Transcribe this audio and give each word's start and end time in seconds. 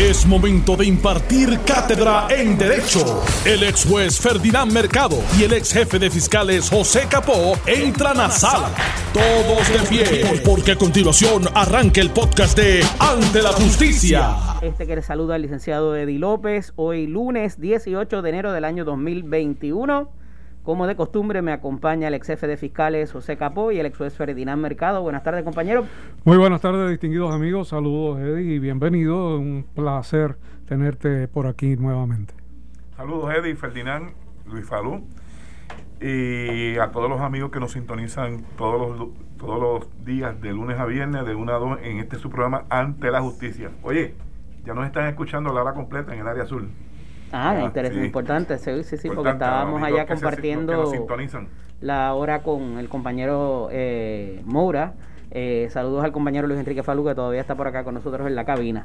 Es 0.00 0.24
momento 0.26 0.76
de 0.76 0.86
impartir 0.86 1.60
cátedra 1.66 2.26
en 2.30 2.56
Derecho. 2.56 3.22
El 3.44 3.62
ex 3.64 3.84
juez 3.84 4.18
Ferdinand 4.18 4.72
Mercado 4.72 5.18
y 5.38 5.42
el 5.42 5.52
ex 5.52 5.74
jefe 5.74 5.98
de 5.98 6.08
fiscales 6.08 6.70
José 6.70 7.02
Capó 7.06 7.52
entran 7.66 8.18
a 8.18 8.30
sala. 8.30 8.70
Todos 9.12 9.68
de 9.68 9.78
pie, 9.90 10.40
porque 10.42 10.72
a 10.72 10.76
continuación 10.76 11.42
arranca 11.52 12.00
el 12.00 12.08
podcast 12.08 12.56
de 12.56 12.82
Ante 12.98 13.42
la 13.42 13.52
Justicia. 13.52 14.36
Este 14.62 14.86
que 14.86 14.96
le 14.96 15.02
saluda 15.02 15.36
el 15.36 15.42
licenciado 15.42 15.94
Eddie 15.94 16.18
López, 16.18 16.72
hoy 16.76 17.06
lunes 17.06 17.60
18 17.60 18.22
de 18.22 18.28
enero 18.30 18.52
del 18.52 18.64
año 18.64 18.86
2021. 18.86 20.19
Como 20.62 20.86
de 20.86 20.94
costumbre, 20.94 21.40
me 21.40 21.52
acompaña 21.52 22.08
el 22.08 22.14
ex 22.14 22.26
jefe 22.26 22.46
de 22.46 22.56
fiscales 22.56 23.12
José 23.12 23.36
Capó 23.36 23.72
y 23.72 23.80
el 23.80 23.86
ex 23.86 23.96
juez 23.96 24.14
Ferdinand 24.14 24.60
Mercado. 24.60 25.00
Buenas 25.02 25.22
tardes, 25.22 25.42
compañero. 25.42 25.86
Muy 26.24 26.36
buenas 26.36 26.60
tardes, 26.60 26.90
distinguidos 26.90 27.34
amigos. 27.34 27.68
Saludos, 27.68 28.20
Eddie, 28.20 28.54
y 28.54 28.58
bienvenido. 28.58 29.38
Un 29.38 29.64
placer 29.74 30.36
tenerte 30.68 31.28
por 31.28 31.46
aquí 31.46 31.76
nuevamente. 31.76 32.34
Saludos, 32.96 33.34
Eddie, 33.34 33.56
Ferdinand, 33.56 34.10
Luis 34.46 34.66
Falú 34.66 35.02
y 36.00 36.78
a 36.78 36.90
todos 36.92 37.10
los 37.10 37.20
amigos 37.20 37.50
que 37.50 37.60
nos 37.60 37.72
sintonizan 37.72 38.44
todos 38.56 38.98
los, 38.98 39.08
todos 39.38 39.60
los 39.60 40.04
días, 40.04 40.40
de 40.40 40.52
lunes 40.52 40.78
a 40.78 40.86
viernes, 40.86 41.26
de 41.26 41.34
1 41.34 41.52
a 41.52 41.58
2, 41.58 41.78
en 41.82 41.98
este 41.98 42.18
su 42.18 42.30
programa 42.30 42.64
Ante 42.70 43.10
la 43.10 43.20
Justicia. 43.20 43.70
Oye, 43.82 44.14
ya 44.64 44.74
nos 44.74 44.86
están 44.86 45.06
escuchando 45.08 45.52
la 45.52 45.62
hora 45.62 45.74
completa 45.74 46.14
en 46.14 46.20
el 46.20 46.28
área 46.28 46.44
azul. 46.44 46.70
Ah, 47.32 47.50
ah 47.56 47.62
interesante, 47.62 48.06
importante, 48.06 48.58
sí, 48.58 48.82
sí, 48.82 48.96
sí, 48.96 49.08
porque 49.08 49.30
estábamos 49.30 49.82
allá 49.82 50.06
compartiendo 50.06 51.06
la 51.80 52.14
hora 52.14 52.42
con 52.42 52.78
el 52.78 52.88
compañero 52.88 53.68
eh, 53.70 54.42
Moura. 54.44 54.94
Eh, 55.30 55.68
saludos 55.70 56.04
al 56.04 56.12
compañero 56.12 56.48
Luis 56.48 56.58
Enrique 56.58 56.82
Falú, 56.82 57.04
que 57.04 57.14
todavía 57.14 57.40
está 57.40 57.54
por 57.54 57.68
acá 57.68 57.84
con 57.84 57.94
nosotros 57.94 58.26
en 58.26 58.34
la 58.34 58.44
cabina. 58.44 58.84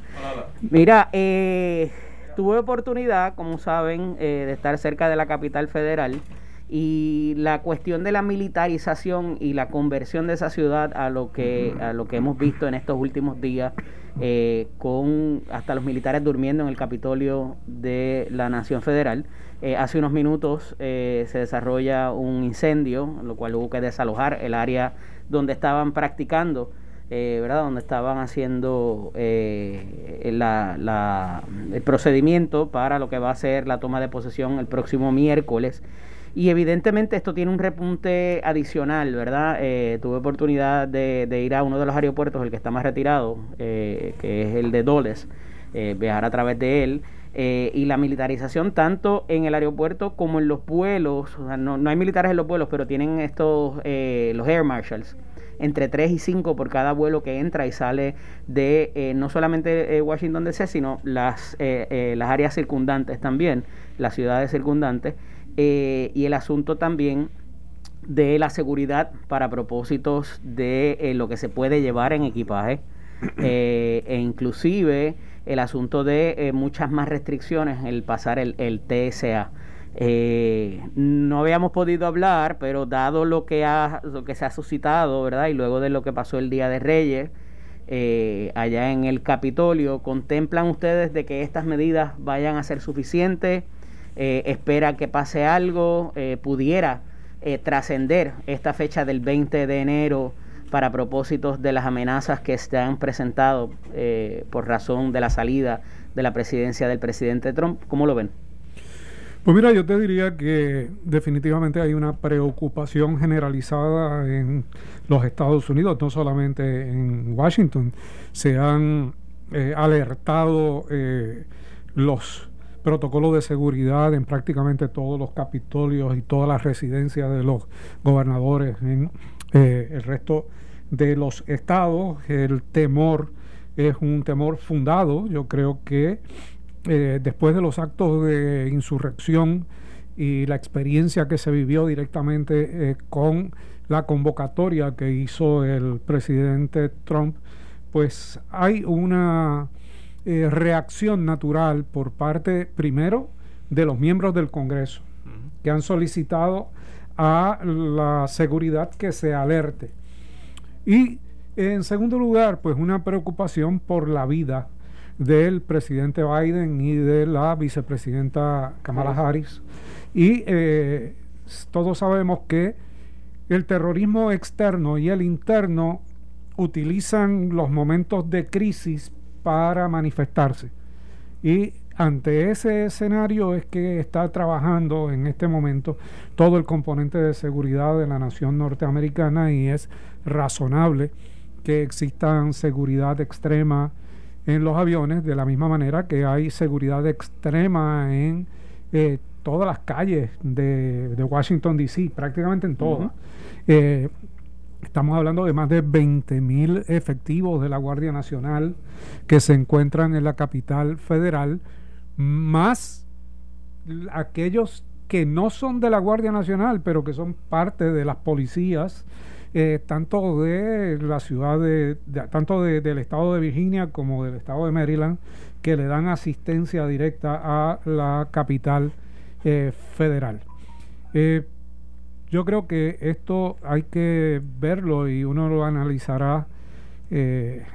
Mira, 0.61 1.09
eh, 1.11 1.91
tuve 2.35 2.59
oportunidad, 2.59 3.33
como 3.33 3.57
saben, 3.57 4.15
eh, 4.19 4.43
de 4.45 4.53
estar 4.53 4.77
cerca 4.77 5.09
de 5.09 5.15
la 5.15 5.25
capital 5.25 5.67
federal 5.67 6.21
y 6.67 7.33
la 7.37 7.61
cuestión 7.61 8.03
de 8.03 8.11
la 8.11 8.21
militarización 8.21 9.37
y 9.39 9.53
la 9.53 9.69
conversión 9.69 10.27
de 10.27 10.33
esa 10.33 10.49
ciudad 10.49 10.91
a 10.95 11.09
lo 11.09 11.31
que 11.31 11.75
a 11.79 11.93
lo 11.93 12.07
que 12.07 12.17
hemos 12.17 12.37
visto 12.37 12.67
en 12.67 12.73
estos 12.73 12.97
últimos 12.99 13.39
días 13.39 13.73
eh, 14.21 14.67
con 14.77 15.43
hasta 15.51 15.75
los 15.75 15.83
militares 15.83 16.23
durmiendo 16.23 16.63
en 16.63 16.69
el 16.69 16.77
Capitolio 16.77 17.57
de 17.67 18.27
la 18.31 18.49
Nación 18.49 18.81
Federal. 18.81 19.25
Eh, 19.61 19.75
hace 19.75 19.99
unos 19.99 20.13
minutos 20.13 20.75
eh, 20.79 21.25
se 21.27 21.39
desarrolla 21.39 22.11
un 22.13 22.43
incendio, 22.43 23.13
lo 23.23 23.35
cual 23.35 23.55
hubo 23.55 23.69
que 23.69 23.81
desalojar 23.81 24.39
el 24.41 24.53
área 24.53 24.93
donde 25.27 25.51
estaban 25.51 25.91
practicando, 25.91 26.71
¿verdad? 27.09 27.63
Donde 27.63 27.81
estaban 27.81 28.17
haciendo 28.17 29.11
la, 29.15 30.75
la, 30.79 31.43
el 31.73 31.81
procedimiento 31.81 32.69
para 32.69 32.99
lo 32.99 33.09
que 33.09 33.19
va 33.19 33.31
a 33.31 33.35
ser 33.35 33.67
la 33.67 33.79
toma 33.79 33.99
de 33.99 34.07
posesión 34.07 34.59
el 34.59 34.65
próximo 34.65 35.11
miércoles. 35.11 35.83
Y 36.35 36.49
evidentemente 36.49 37.15
esto 37.15 37.33
tiene 37.33 37.49
un 37.49 37.59
repunte 37.59 38.41
adicional, 38.43 39.15
¿verdad? 39.15 39.57
Eh, 39.61 39.99
tuve 40.01 40.17
oportunidad 40.17 40.85
de, 40.85 41.41
ir 41.45 41.55
a 41.55 41.63
uno 41.63 41.79
de 41.79 41.85
los 41.85 41.95
aeropuertos, 41.95 42.43
el 42.43 42.49
que 42.49 42.57
está 42.57 42.71
más 42.71 42.83
retirado, 42.83 43.37
eh, 43.57 44.15
que 44.19 44.41
es 44.41 44.55
el 44.55 44.71
de 44.71 44.83
Doles, 44.83 45.29
eh, 45.73 45.95
viajar 45.97 46.25
a 46.25 46.31
través 46.31 46.59
de 46.59 46.83
él. 46.83 47.01
y 47.37 47.85
la 47.85 47.97
militarización 47.97 48.71
tanto 48.71 49.25
en 49.27 49.43
el 49.43 49.55
aeropuerto 49.55 50.15
como 50.15 50.39
en 50.39 50.47
los 50.47 50.65
vuelos, 50.65 51.37
o 51.37 51.47
sea, 51.47 51.57
no, 51.57 51.89
hay 51.89 51.95
militares 51.97 52.31
en 52.31 52.37
los 52.37 52.47
vuelos, 52.47 52.69
pero 52.71 52.87
tienen 52.87 53.19
estos, 53.19 53.75
los 53.75 54.47
air 54.47 54.63
marshals, 54.63 55.17
entre 55.59 55.89
3 55.89 56.11
y 56.11 56.19
5 56.19 56.55
por 56.55 56.69
cada 56.69 56.93
vuelo 56.93 57.23
que 57.23 57.39
entra 57.39 57.67
y 57.67 57.73
sale 57.73 58.15
de 58.47 59.13
no 59.17 59.29
solamente 59.29 60.01
Washington 60.01 60.45
DC, 60.45 60.67
sino 60.67 61.01
las, 61.03 61.57
las 61.59 62.29
áreas 62.29 62.55
circundantes 62.55 63.19
también, 63.19 63.65
las 63.97 64.15
ciudades 64.15 64.51
circundantes. 64.51 65.15
Eh, 65.57 66.11
y 66.13 66.25
el 66.25 66.33
asunto 66.33 66.77
también 66.77 67.29
de 68.05 68.37
la 68.39 68.49
seguridad 68.49 69.11
para 69.27 69.49
propósitos 69.49 70.39
de 70.43 70.97
eh, 70.99 71.13
lo 71.13 71.27
que 71.27 71.37
se 71.37 71.49
puede 71.49 71.81
llevar 71.81 72.13
en 72.13 72.23
equipaje. 72.23 72.79
Eh, 73.37 74.03
e 74.07 74.17
inclusive 74.17 75.15
el 75.45 75.59
asunto 75.59 76.03
de 76.03 76.51
muchas 76.53 76.91
más 76.91 77.07
restricciones 77.07 77.83
el 77.85 78.03
pasar 78.03 78.39
el, 78.39 78.55
el 78.57 78.81
TSA 78.81 79.51
no 80.95 81.39
habíamos 81.39 81.71
podido 81.71 82.07
hablar 82.07 82.57
pero 82.59 82.85
dado 82.85 83.23
lo 83.23 83.45
que 83.45 83.63
ha 83.63 84.01
lo 84.03 84.25
que 84.25 84.35
se 84.35 84.43
ha 84.43 84.51
suscitado 84.51 85.23
verdad 85.23 85.47
y 85.47 85.53
luego 85.53 85.79
de 85.79 85.89
lo 85.89 86.01
que 86.01 86.11
pasó 86.11 86.37
el 86.39 86.49
día 86.49 86.67
de 86.67 86.79
Reyes 86.79 87.31
allá 88.53 88.91
en 88.91 89.05
el 89.05 89.23
Capitolio 89.23 89.99
contemplan 89.99 90.67
ustedes 90.67 91.13
de 91.13 91.25
que 91.25 91.41
estas 91.41 91.63
medidas 91.63 92.15
vayan 92.17 92.57
a 92.57 92.63
ser 92.63 92.81
suficientes 92.81 93.63
eh, 94.15 94.43
espera 94.45 94.95
que 94.95 95.07
pase 95.07 95.45
algo, 95.45 96.13
eh, 96.15 96.37
pudiera 96.41 97.01
eh, 97.41 97.57
trascender 97.57 98.31
esta 98.47 98.73
fecha 98.73 99.03
del 99.03 99.19
20 99.19 99.67
de 99.67 99.81
enero 99.81 100.33
para 100.71 100.91
propósitos 100.91 101.61
de 101.61 101.73
las 101.73 101.85
amenazas 101.85 102.39
que 102.39 102.57
se 102.57 102.77
han 102.77 102.97
presentado 102.97 103.71
por 104.49 104.67
razón 104.67 105.11
de 105.11 105.21
la 105.21 105.29
salida 105.29 105.81
de 106.15 106.23
la 106.23 106.33
presidencia 106.33 106.87
del 106.87 106.99
presidente 106.99 107.53
Trump. 107.53 107.81
¿Cómo 107.87 108.07
lo 108.07 108.15
ven? 108.15 108.31
Pues 109.43 109.55
mira, 109.55 109.71
yo 109.71 109.85
te 109.85 109.97
diría 109.99 110.35
que 110.35 110.89
definitivamente 111.03 111.79
hay 111.79 111.93
una 111.93 112.13
preocupación 112.13 113.19
generalizada 113.19 114.27
en 114.27 114.65
los 115.07 115.23
Estados 115.23 115.69
Unidos, 115.69 115.97
no 116.01 116.09
solamente 116.09 116.89
en 116.89 117.37
Washington. 117.37 117.93
Se 118.31 118.57
han 118.57 119.13
alertado 119.75 120.85
los 121.93 122.49
protocolo 122.85 123.33
de 123.33 123.41
seguridad 123.41 124.13
en 124.13 124.25
prácticamente 124.25 124.87
todos 124.87 125.19
los 125.19 125.31
capitolios 125.31 126.15
y 126.15 126.21
todas 126.21 126.47
las 126.47 126.63
residencias 126.63 127.31
de 127.31 127.43
los 127.43 127.67
gobernadores 128.03 128.79
en 128.83 129.09
eh, 129.53 129.89
el 129.91 130.03
resto 130.03 130.45
de 130.91 131.15
los 131.15 131.43
estados. 131.47 132.17
El 132.29 132.61
temor 132.61 133.31
es 133.75 133.95
un 134.01 134.21
temor 134.21 134.57
fundado. 134.57 135.25
Yo 135.25 135.47
creo 135.47 135.79
que 135.83 136.19
eh, 136.83 137.19
después 137.23 137.55
de 137.55 137.61
los 137.61 137.79
actos 137.79 138.23
de 138.23 138.69
insurrección 138.71 139.65
y 140.15 140.45
la 140.45 140.55
experiencia 140.55 141.27
que 141.27 141.39
se 141.39 141.49
vivió 141.49 141.87
directamente 141.87 142.91
eh, 142.91 142.97
con 143.09 143.51
la 143.87 144.05
convocatoria 144.05 144.95
que 144.95 145.11
hizo 145.11 145.65
el 145.65 145.99
presidente 146.05 146.89
Trump, 146.89 147.35
pues 147.91 148.39
hay 148.51 148.83
una 148.85 149.69
eh, 150.25 150.49
reacción 150.49 151.25
natural 151.25 151.85
por 151.85 152.11
parte, 152.11 152.65
primero, 152.65 153.29
de 153.69 153.85
los 153.85 153.99
miembros 153.99 154.33
del 154.33 154.49
Congreso, 154.49 155.01
que 155.63 155.71
han 155.71 155.81
solicitado 155.81 156.69
a 157.17 157.59
la 157.63 158.27
seguridad 158.27 158.89
que 158.91 159.11
se 159.11 159.33
alerte. 159.33 159.91
Y 160.85 161.19
en 161.55 161.83
segundo 161.83 162.19
lugar, 162.19 162.59
pues 162.61 162.75
una 162.77 163.03
preocupación 163.03 163.79
por 163.79 164.09
la 164.09 164.25
vida 164.25 164.67
del 165.17 165.61
presidente 165.61 166.23
Biden 166.23 166.81
y 166.81 166.95
de 166.95 167.25
la 167.25 167.55
vicepresidenta 167.55 168.73
Kamala 168.81 169.11
Harris. 169.11 169.61
Y 170.13 170.43
eh, 170.47 171.15
todos 171.71 171.99
sabemos 171.99 172.39
que 172.47 172.75
el 173.49 173.65
terrorismo 173.65 174.31
externo 174.31 174.97
y 174.97 175.09
el 175.09 175.21
interno 175.21 176.01
utilizan 176.57 177.49
los 177.49 177.69
momentos 177.69 178.29
de 178.29 178.47
crisis 178.47 179.11
para 179.45 179.87
manifestarse. 179.87 180.71
Y 181.43 181.73
ante 181.95 182.49
ese 182.49 182.85
escenario 182.85 183.53
es 183.53 183.63
que 183.65 183.99
está 183.99 184.27
trabajando 184.31 185.11
en 185.11 185.27
este 185.27 185.47
momento 185.47 185.97
todo 186.33 186.57
el 186.57 186.65
componente 186.65 187.19
de 187.19 187.35
seguridad 187.35 187.95
de 187.99 188.07
la 188.07 188.17
nación 188.17 188.57
norteamericana 188.57 189.51
y 189.51 189.67
es 189.67 189.87
razonable 190.25 191.11
que 191.63 191.83
existan 191.83 192.53
seguridad 192.53 193.21
extrema 193.21 193.91
en 194.47 194.63
los 194.63 194.77
aviones 194.77 195.23
de 195.23 195.35
la 195.35 195.45
misma 195.45 195.69
manera 195.69 196.07
que 196.07 196.25
hay 196.25 196.49
seguridad 196.49 197.05
extrema 197.05 198.15
en 198.15 198.47
eh, 198.93 199.19
todas 199.43 199.67
las 199.67 199.77
calles 199.77 200.31
de, 200.41 201.23
Washington 201.23 201.77
DC, 201.77 202.09
prácticamente 202.15 202.65
en 202.65 202.75
todas. 202.75 203.11
Estamos 204.85 205.17
hablando 205.17 205.43
de 205.43 205.51
más 205.51 205.67
de 205.67 205.81
20 205.81 206.39
mil 206.41 206.85
efectivos 206.87 207.61
de 207.61 207.69
la 207.69 207.77
Guardia 207.77 208.11
Nacional 208.11 208.75
que 209.27 209.39
se 209.39 209.53
encuentran 209.53 210.15
en 210.15 210.23
la 210.23 210.35
capital 210.35 210.97
federal, 210.97 211.59
más 212.15 213.05
aquellos 214.11 214.85
que 215.07 215.25
no 215.25 215.49
son 215.49 215.79
de 215.79 215.89
la 215.89 215.99
Guardia 215.99 216.31
Nacional, 216.31 216.81
pero 216.81 217.03
que 217.03 217.13
son 217.13 217.33
parte 217.33 217.91
de 217.91 218.05
las 218.05 218.17
policías, 218.17 219.05
eh, 219.53 219.79
tanto 219.85 220.41
de 220.41 220.99
la 221.01 221.19
ciudad 221.19 221.59
de, 221.59 221.97
tanto 222.29 222.63
del 222.63 222.97
estado 222.97 223.33
de 223.33 223.39
Virginia 223.39 223.91
como 223.91 224.23
del 224.23 224.35
estado 224.35 224.65
de 224.65 224.71
Maryland, 224.71 225.17
que 225.61 225.75
le 225.75 225.85
dan 225.85 226.07
asistencia 226.07 226.85
directa 226.87 227.41
a 227.43 227.79
la 227.85 228.27
capital 228.31 228.91
eh, 229.43 229.73
federal. 229.95 230.41
Eh, 231.13 231.45
yo 232.29 232.45
creo 232.45 232.67
que 232.67 232.97
esto 233.01 233.57
hay 233.63 233.83
que 233.83 234.41
verlo 234.59 235.07
y 235.07 235.23
uno 235.23 235.49
lo 235.49 235.63
analizará 235.63 236.47
eh, 237.11 237.65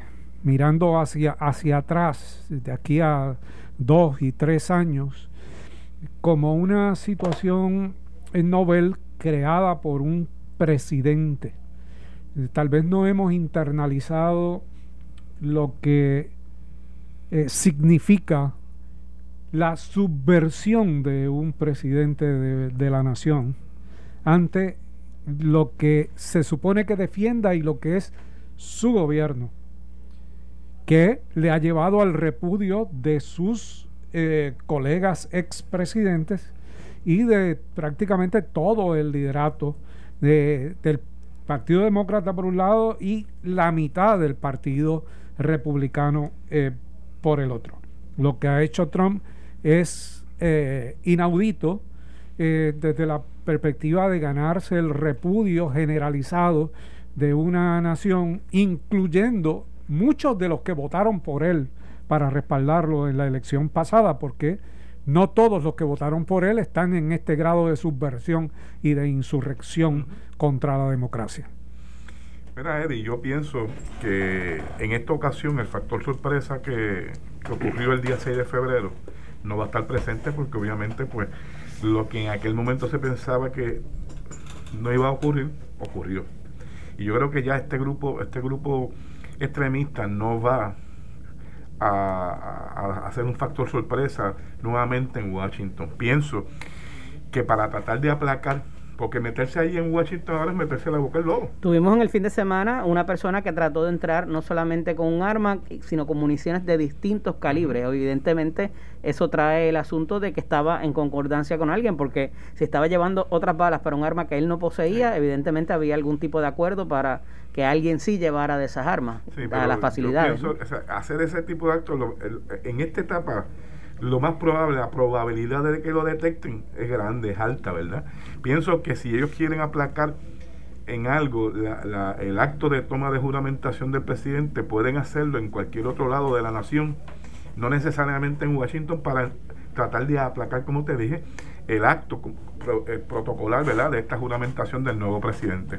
mirando 0.42 0.98
hacia, 0.98 1.32
hacia 1.32 1.78
atrás, 1.78 2.46
de 2.48 2.72
aquí 2.72 3.00
a 3.00 3.36
dos 3.78 4.20
y 4.22 4.32
tres 4.32 4.70
años, 4.70 5.30
como 6.20 6.54
una 6.54 6.96
situación 6.96 7.94
novel 8.32 8.96
creada 9.18 9.80
por 9.80 10.02
un 10.02 10.28
presidente. 10.58 11.54
Tal 12.52 12.68
vez 12.68 12.84
no 12.84 13.06
hemos 13.06 13.32
internalizado 13.32 14.62
lo 15.40 15.74
que 15.80 16.30
eh, 17.30 17.48
significa 17.48 18.54
la 19.52 19.76
subversión 19.76 21.02
de 21.02 21.28
un 21.28 21.52
presidente 21.52 22.24
de, 22.24 22.90
la 22.90 23.02
nación 23.02 23.56
ante 24.24 24.76
lo 25.26 25.76
que 25.76 26.10
se 26.14 26.42
supone 26.42 26.86
que 26.86 26.96
defienda 26.96 27.54
y 27.54 27.62
lo 27.62 27.78
que 27.78 27.96
es 27.96 28.12
su 28.56 28.92
gobierno, 28.92 29.50
que 30.86 31.22
le 31.34 31.50
ha 31.50 31.58
llevado 31.58 32.02
al 32.02 32.14
repudio 32.14 32.88
de 32.92 33.20
sus 33.20 33.88
eh, 34.12 34.54
colegas 34.66 35.28
expresidentes 35.32 36.52
y 37.04 37.22
de 37.22 37.58
prácticamente 37.74 38.42
todo 38.42 38.96
el 38.96 39.12
liderato 39.12 39.76
del 40.20 41.00
Partido 41.46 41.84
Demócrata 41.84 42.34
por 42.34 42.44
un 42.44 42.56
lado 42.56 42.98
y 43.00 43.26
la 43.42 43.72
mitad 43.72 44.18
del 44.18 44.34
Partido 44.34 45.04
Republicano 45.38 46.32
eh, 46.50 46.72
por 47.22 47.40
el 47.40 47.52
otro. 47.52 47.78
Lo 48.18 48.38
que 48.38 48.48
ha 48.48 48.62
hecho 48.62 48.88
Trump 48.88 49.22
es 49.62 50.24
eh, 50.40 50.96
inaudito 51.04 51.82
desde 52.36 53.04
la 53.04 53.20
perspectiva 53.50 54.08
de 54.08 54.20
ganarse 54.20 54.76
el 54.76 54.90
repudio 54.90 55.70
generalizado 55.70 56.70
de 57.16 57.34
una 57.34 57.80
nación, 57.80 58.42
incluyendo 58.52 59.66
muchos 59.88 60.38
de 60.38 60.48
los 60.48 60.60
que 60.60 60.72
votaron 60.72 61.18
por 61.18 61.42
él 61.42 61.68
para 62.06 62.30
respaldarlo 62.30 63.08
en 63.08 63.16
la 63.16 63.26
elección 63.26 63.68
pasada, 63.68 64.20
porque 64.20 64.60
no 65.04 65.30
todos 65.30 65.64
los 65.64 65.74
que 65.74 65.82
votaron 65.82 66.26
por 66.26 66.44
él 66.44 66.60
están 66.60 66.94
en 66.94 67.10
este 67.10 67.34
grado 67.34 67.66
de 67.66 67.76
subversión 67.76 68.52
y 68.82 68.94
de 68.94 69.08
insurrección 69.08 70.06
contra 70.36 70.78
la 70.78 70.88
democracia. 70.88 71.48
Mira, 72.56 72.84
Eddie, 72.84 73.02
yo 73.02 73.20
pienso 73.20 73.66
que 74.00 74.62
en 74.78 74.92
esta 74.92 75.12
ocasión 75.12 75.58
el 75.58 75.66
factor 75.66 76.04
sorpresa 76.04 76.62
que, 76.62 77.10
que 77.44 77.52
ocurrió 77.52 77.92
el 77.94 78.00
día 78.00 78.16
6 78.16 78.36
de 78.36 78.44
febrero 78.44 78.92
no 79.42 79.56
va 79.56 79.64
a 79.64 79.66
estar 79.66 79.86
presente 79.86 80.30
porque 80.30 80.58
obviamente 80.58 81.06
pues 81.06 81.28
lo 81.82 82.08
que 82.08 82.24
en 82.24 82.30
aquel 82.30 82.54
momento 82.54 82.88
se 82.88 82.98
pensaba 82.98 83.52
que 83.52 83.82
no 84.78 84.92
iba 84.92 85.08
a 85.08 85.10
ocurrir, 85.10 85.50
ocurrió. 85.78 86.24
Y 86.98 87.04
yo 87.04 87.14
creo 87.16 87.30
que 87.30 87.42
ya 87.42 87.56
este 87.56 87.78
grupo, 87.78 88.20
este 88.20 88.40
grupo 88.40 88.92
extremista 89.38 90.06
no 90.06 90.40
va 90.40 90.76
a, 91.80 93.06
hacer 93.06 93.24
un 93.24 93.34
factor 93.34 93.68
sorpresa 93.68 94.34
nuevamente 94.62 95.18
en 95.18 95.32
Washington. 95.32 95.90
Pienso 95.96 96.46
que 97.30 97.42
para 97.42 97.70
tratar 97.70 98.00
de 98.00 98.10
aplacar 98.10 98.62
porque 99.00 99.18
meterse 99.18 99.58
ahí 99.58 99.78
en 99.78 99.94
Washington 99.94 100.36
ahora 100.36 100.50
es 100.50 100.56
meterse 100.58 100.90
la 100.90 100.98
boca 100.98 101.20
el 101.20 101.24
lobo. 101.24 101.50
Tuvimos 101.60 101.96
en 101.96 102.02
el 102.02 102.10
fin 102.10 102.22
de 102.22 102.28
semana 102.28 102.84
una 102.84 103.06
persona 103.06 103.40
que 103.40 103.50
trató 103.50 103.84
de 103.84 103.88
entrar 103.88 104.26
no 104.28 104.42
solamente 104.42 104.94
con 104.94 105.06
un 105.06 105.22
arma, 105.22 105.60
sino 105.80 106.06
con 106.06 106.18
municiones 106.18 106.66
de 106.66 106.76
distintos 106.76 107.36
calibres. 107.36 107.82
Evidentemente, 107.86 108.70
eso 109.02 109.30
trae 109.30 109.70
el 109.70 109.76
asunto 109.76 110.20
de 110.20 110.34
que 110.34 110.40
estaba 110.40 110.84
en 110.84 110.92
concordancia 110.92 111.56
con 111.56 111.70
alguien, 111.70 111.96
porque 111.96 112.30
si 112.56 112.64
estaba 112.64 112.88
llevando 112.88 113.26
otras 113.30 113.56
balas 113.56 113.80
para 113.80 113.96
un 113.96 114.04
arma 114.04 114.28
que 114.28 114.36
él 114.36 114.48
no 114.48 114.58
poseía, 114.58 115.16
evidentemente 115.16 115.72
había 115.72 115.94
algún 115.94 116.18
tipo 116.18 116.42
de 116.42 116.48
acuerdo 116.48 116.86
para 116.86 117.22
que 117.54 117.64
alguien 117.64 118.00
sí 118.00 118.18
llevara 118.18 118.58
de 118.58 118.66
esas 118.66 118.86
armas 118.86 119.22
a 119.50 119.66
las 119.66 119.80
facilidades. 119.80 120.42
hacer 120.88 121.22
ese 121.22 121.42
tipo 121.42 121.68
de 121.68 121.72
actos 121.72 121.98
en 122.64 122.80
esta 122.82 123.00
etapa 123.00 123.46
lo 124.00 124.20
más 124.20 124.34
probable, 124.34 124.76
la 124.76 124.90
probabilidad 124.90 125.62
de 125.62 125.82
que 125.82 125.90
lo 125.90 126.04
detecten 126.04 126.64
es 126.76 126.88
grande, 126.88 127.30
es 127.30 127.38
alta, 127.38 127.72
¿verdad? 127.72 128.04
Pienso 128.42 128.82
que 128.82 128.96
si 128.96 129.14
ellos 129.14 129.30
quieren 129.36 129.60
aplacar 129.60 130.14
en 130.86 131.06
algo 131.06 131.52
el 131.52 132.38
acto 132.38 132.68
de 132.68 132.82
toma 132.82 133.10
de 133.10 133.18
juramentación 133.18 133.92
del 133.92 134.02
presidente, 134.02 134.62
pueden 134.62 134.96
hacerlo 134.96 135.38
en 135.38 135.50
cualquier 135.50 135.86
otro 135.86 136.08
lado 136.08 136.34
de 136.34 136.42
la 136.42 136.50
nación, 136.50 136.96
no 137.56 137.70
necesariamente 137.70 138.44
en 138.44 138.56
Washington, 138.56 139.00
para 139.02 139.30
tratar 139.74 140.06
de 140.06 140.18
aplacar, 140.18 140.64
como 140.64 140.84
te 140.84 140.96
dije, 140.96 141.22
el 141.68 141.84
acto 141.84 142.20
protocolar, 143.08 143.64
¿verdad?, 143.64 143.90
de 143.90 144.00
esta 144.00 144.16
juramentación 144.16 144.82
del 144.82 144.98
nuevo 144.98 145.20
presidente 145.20 145.78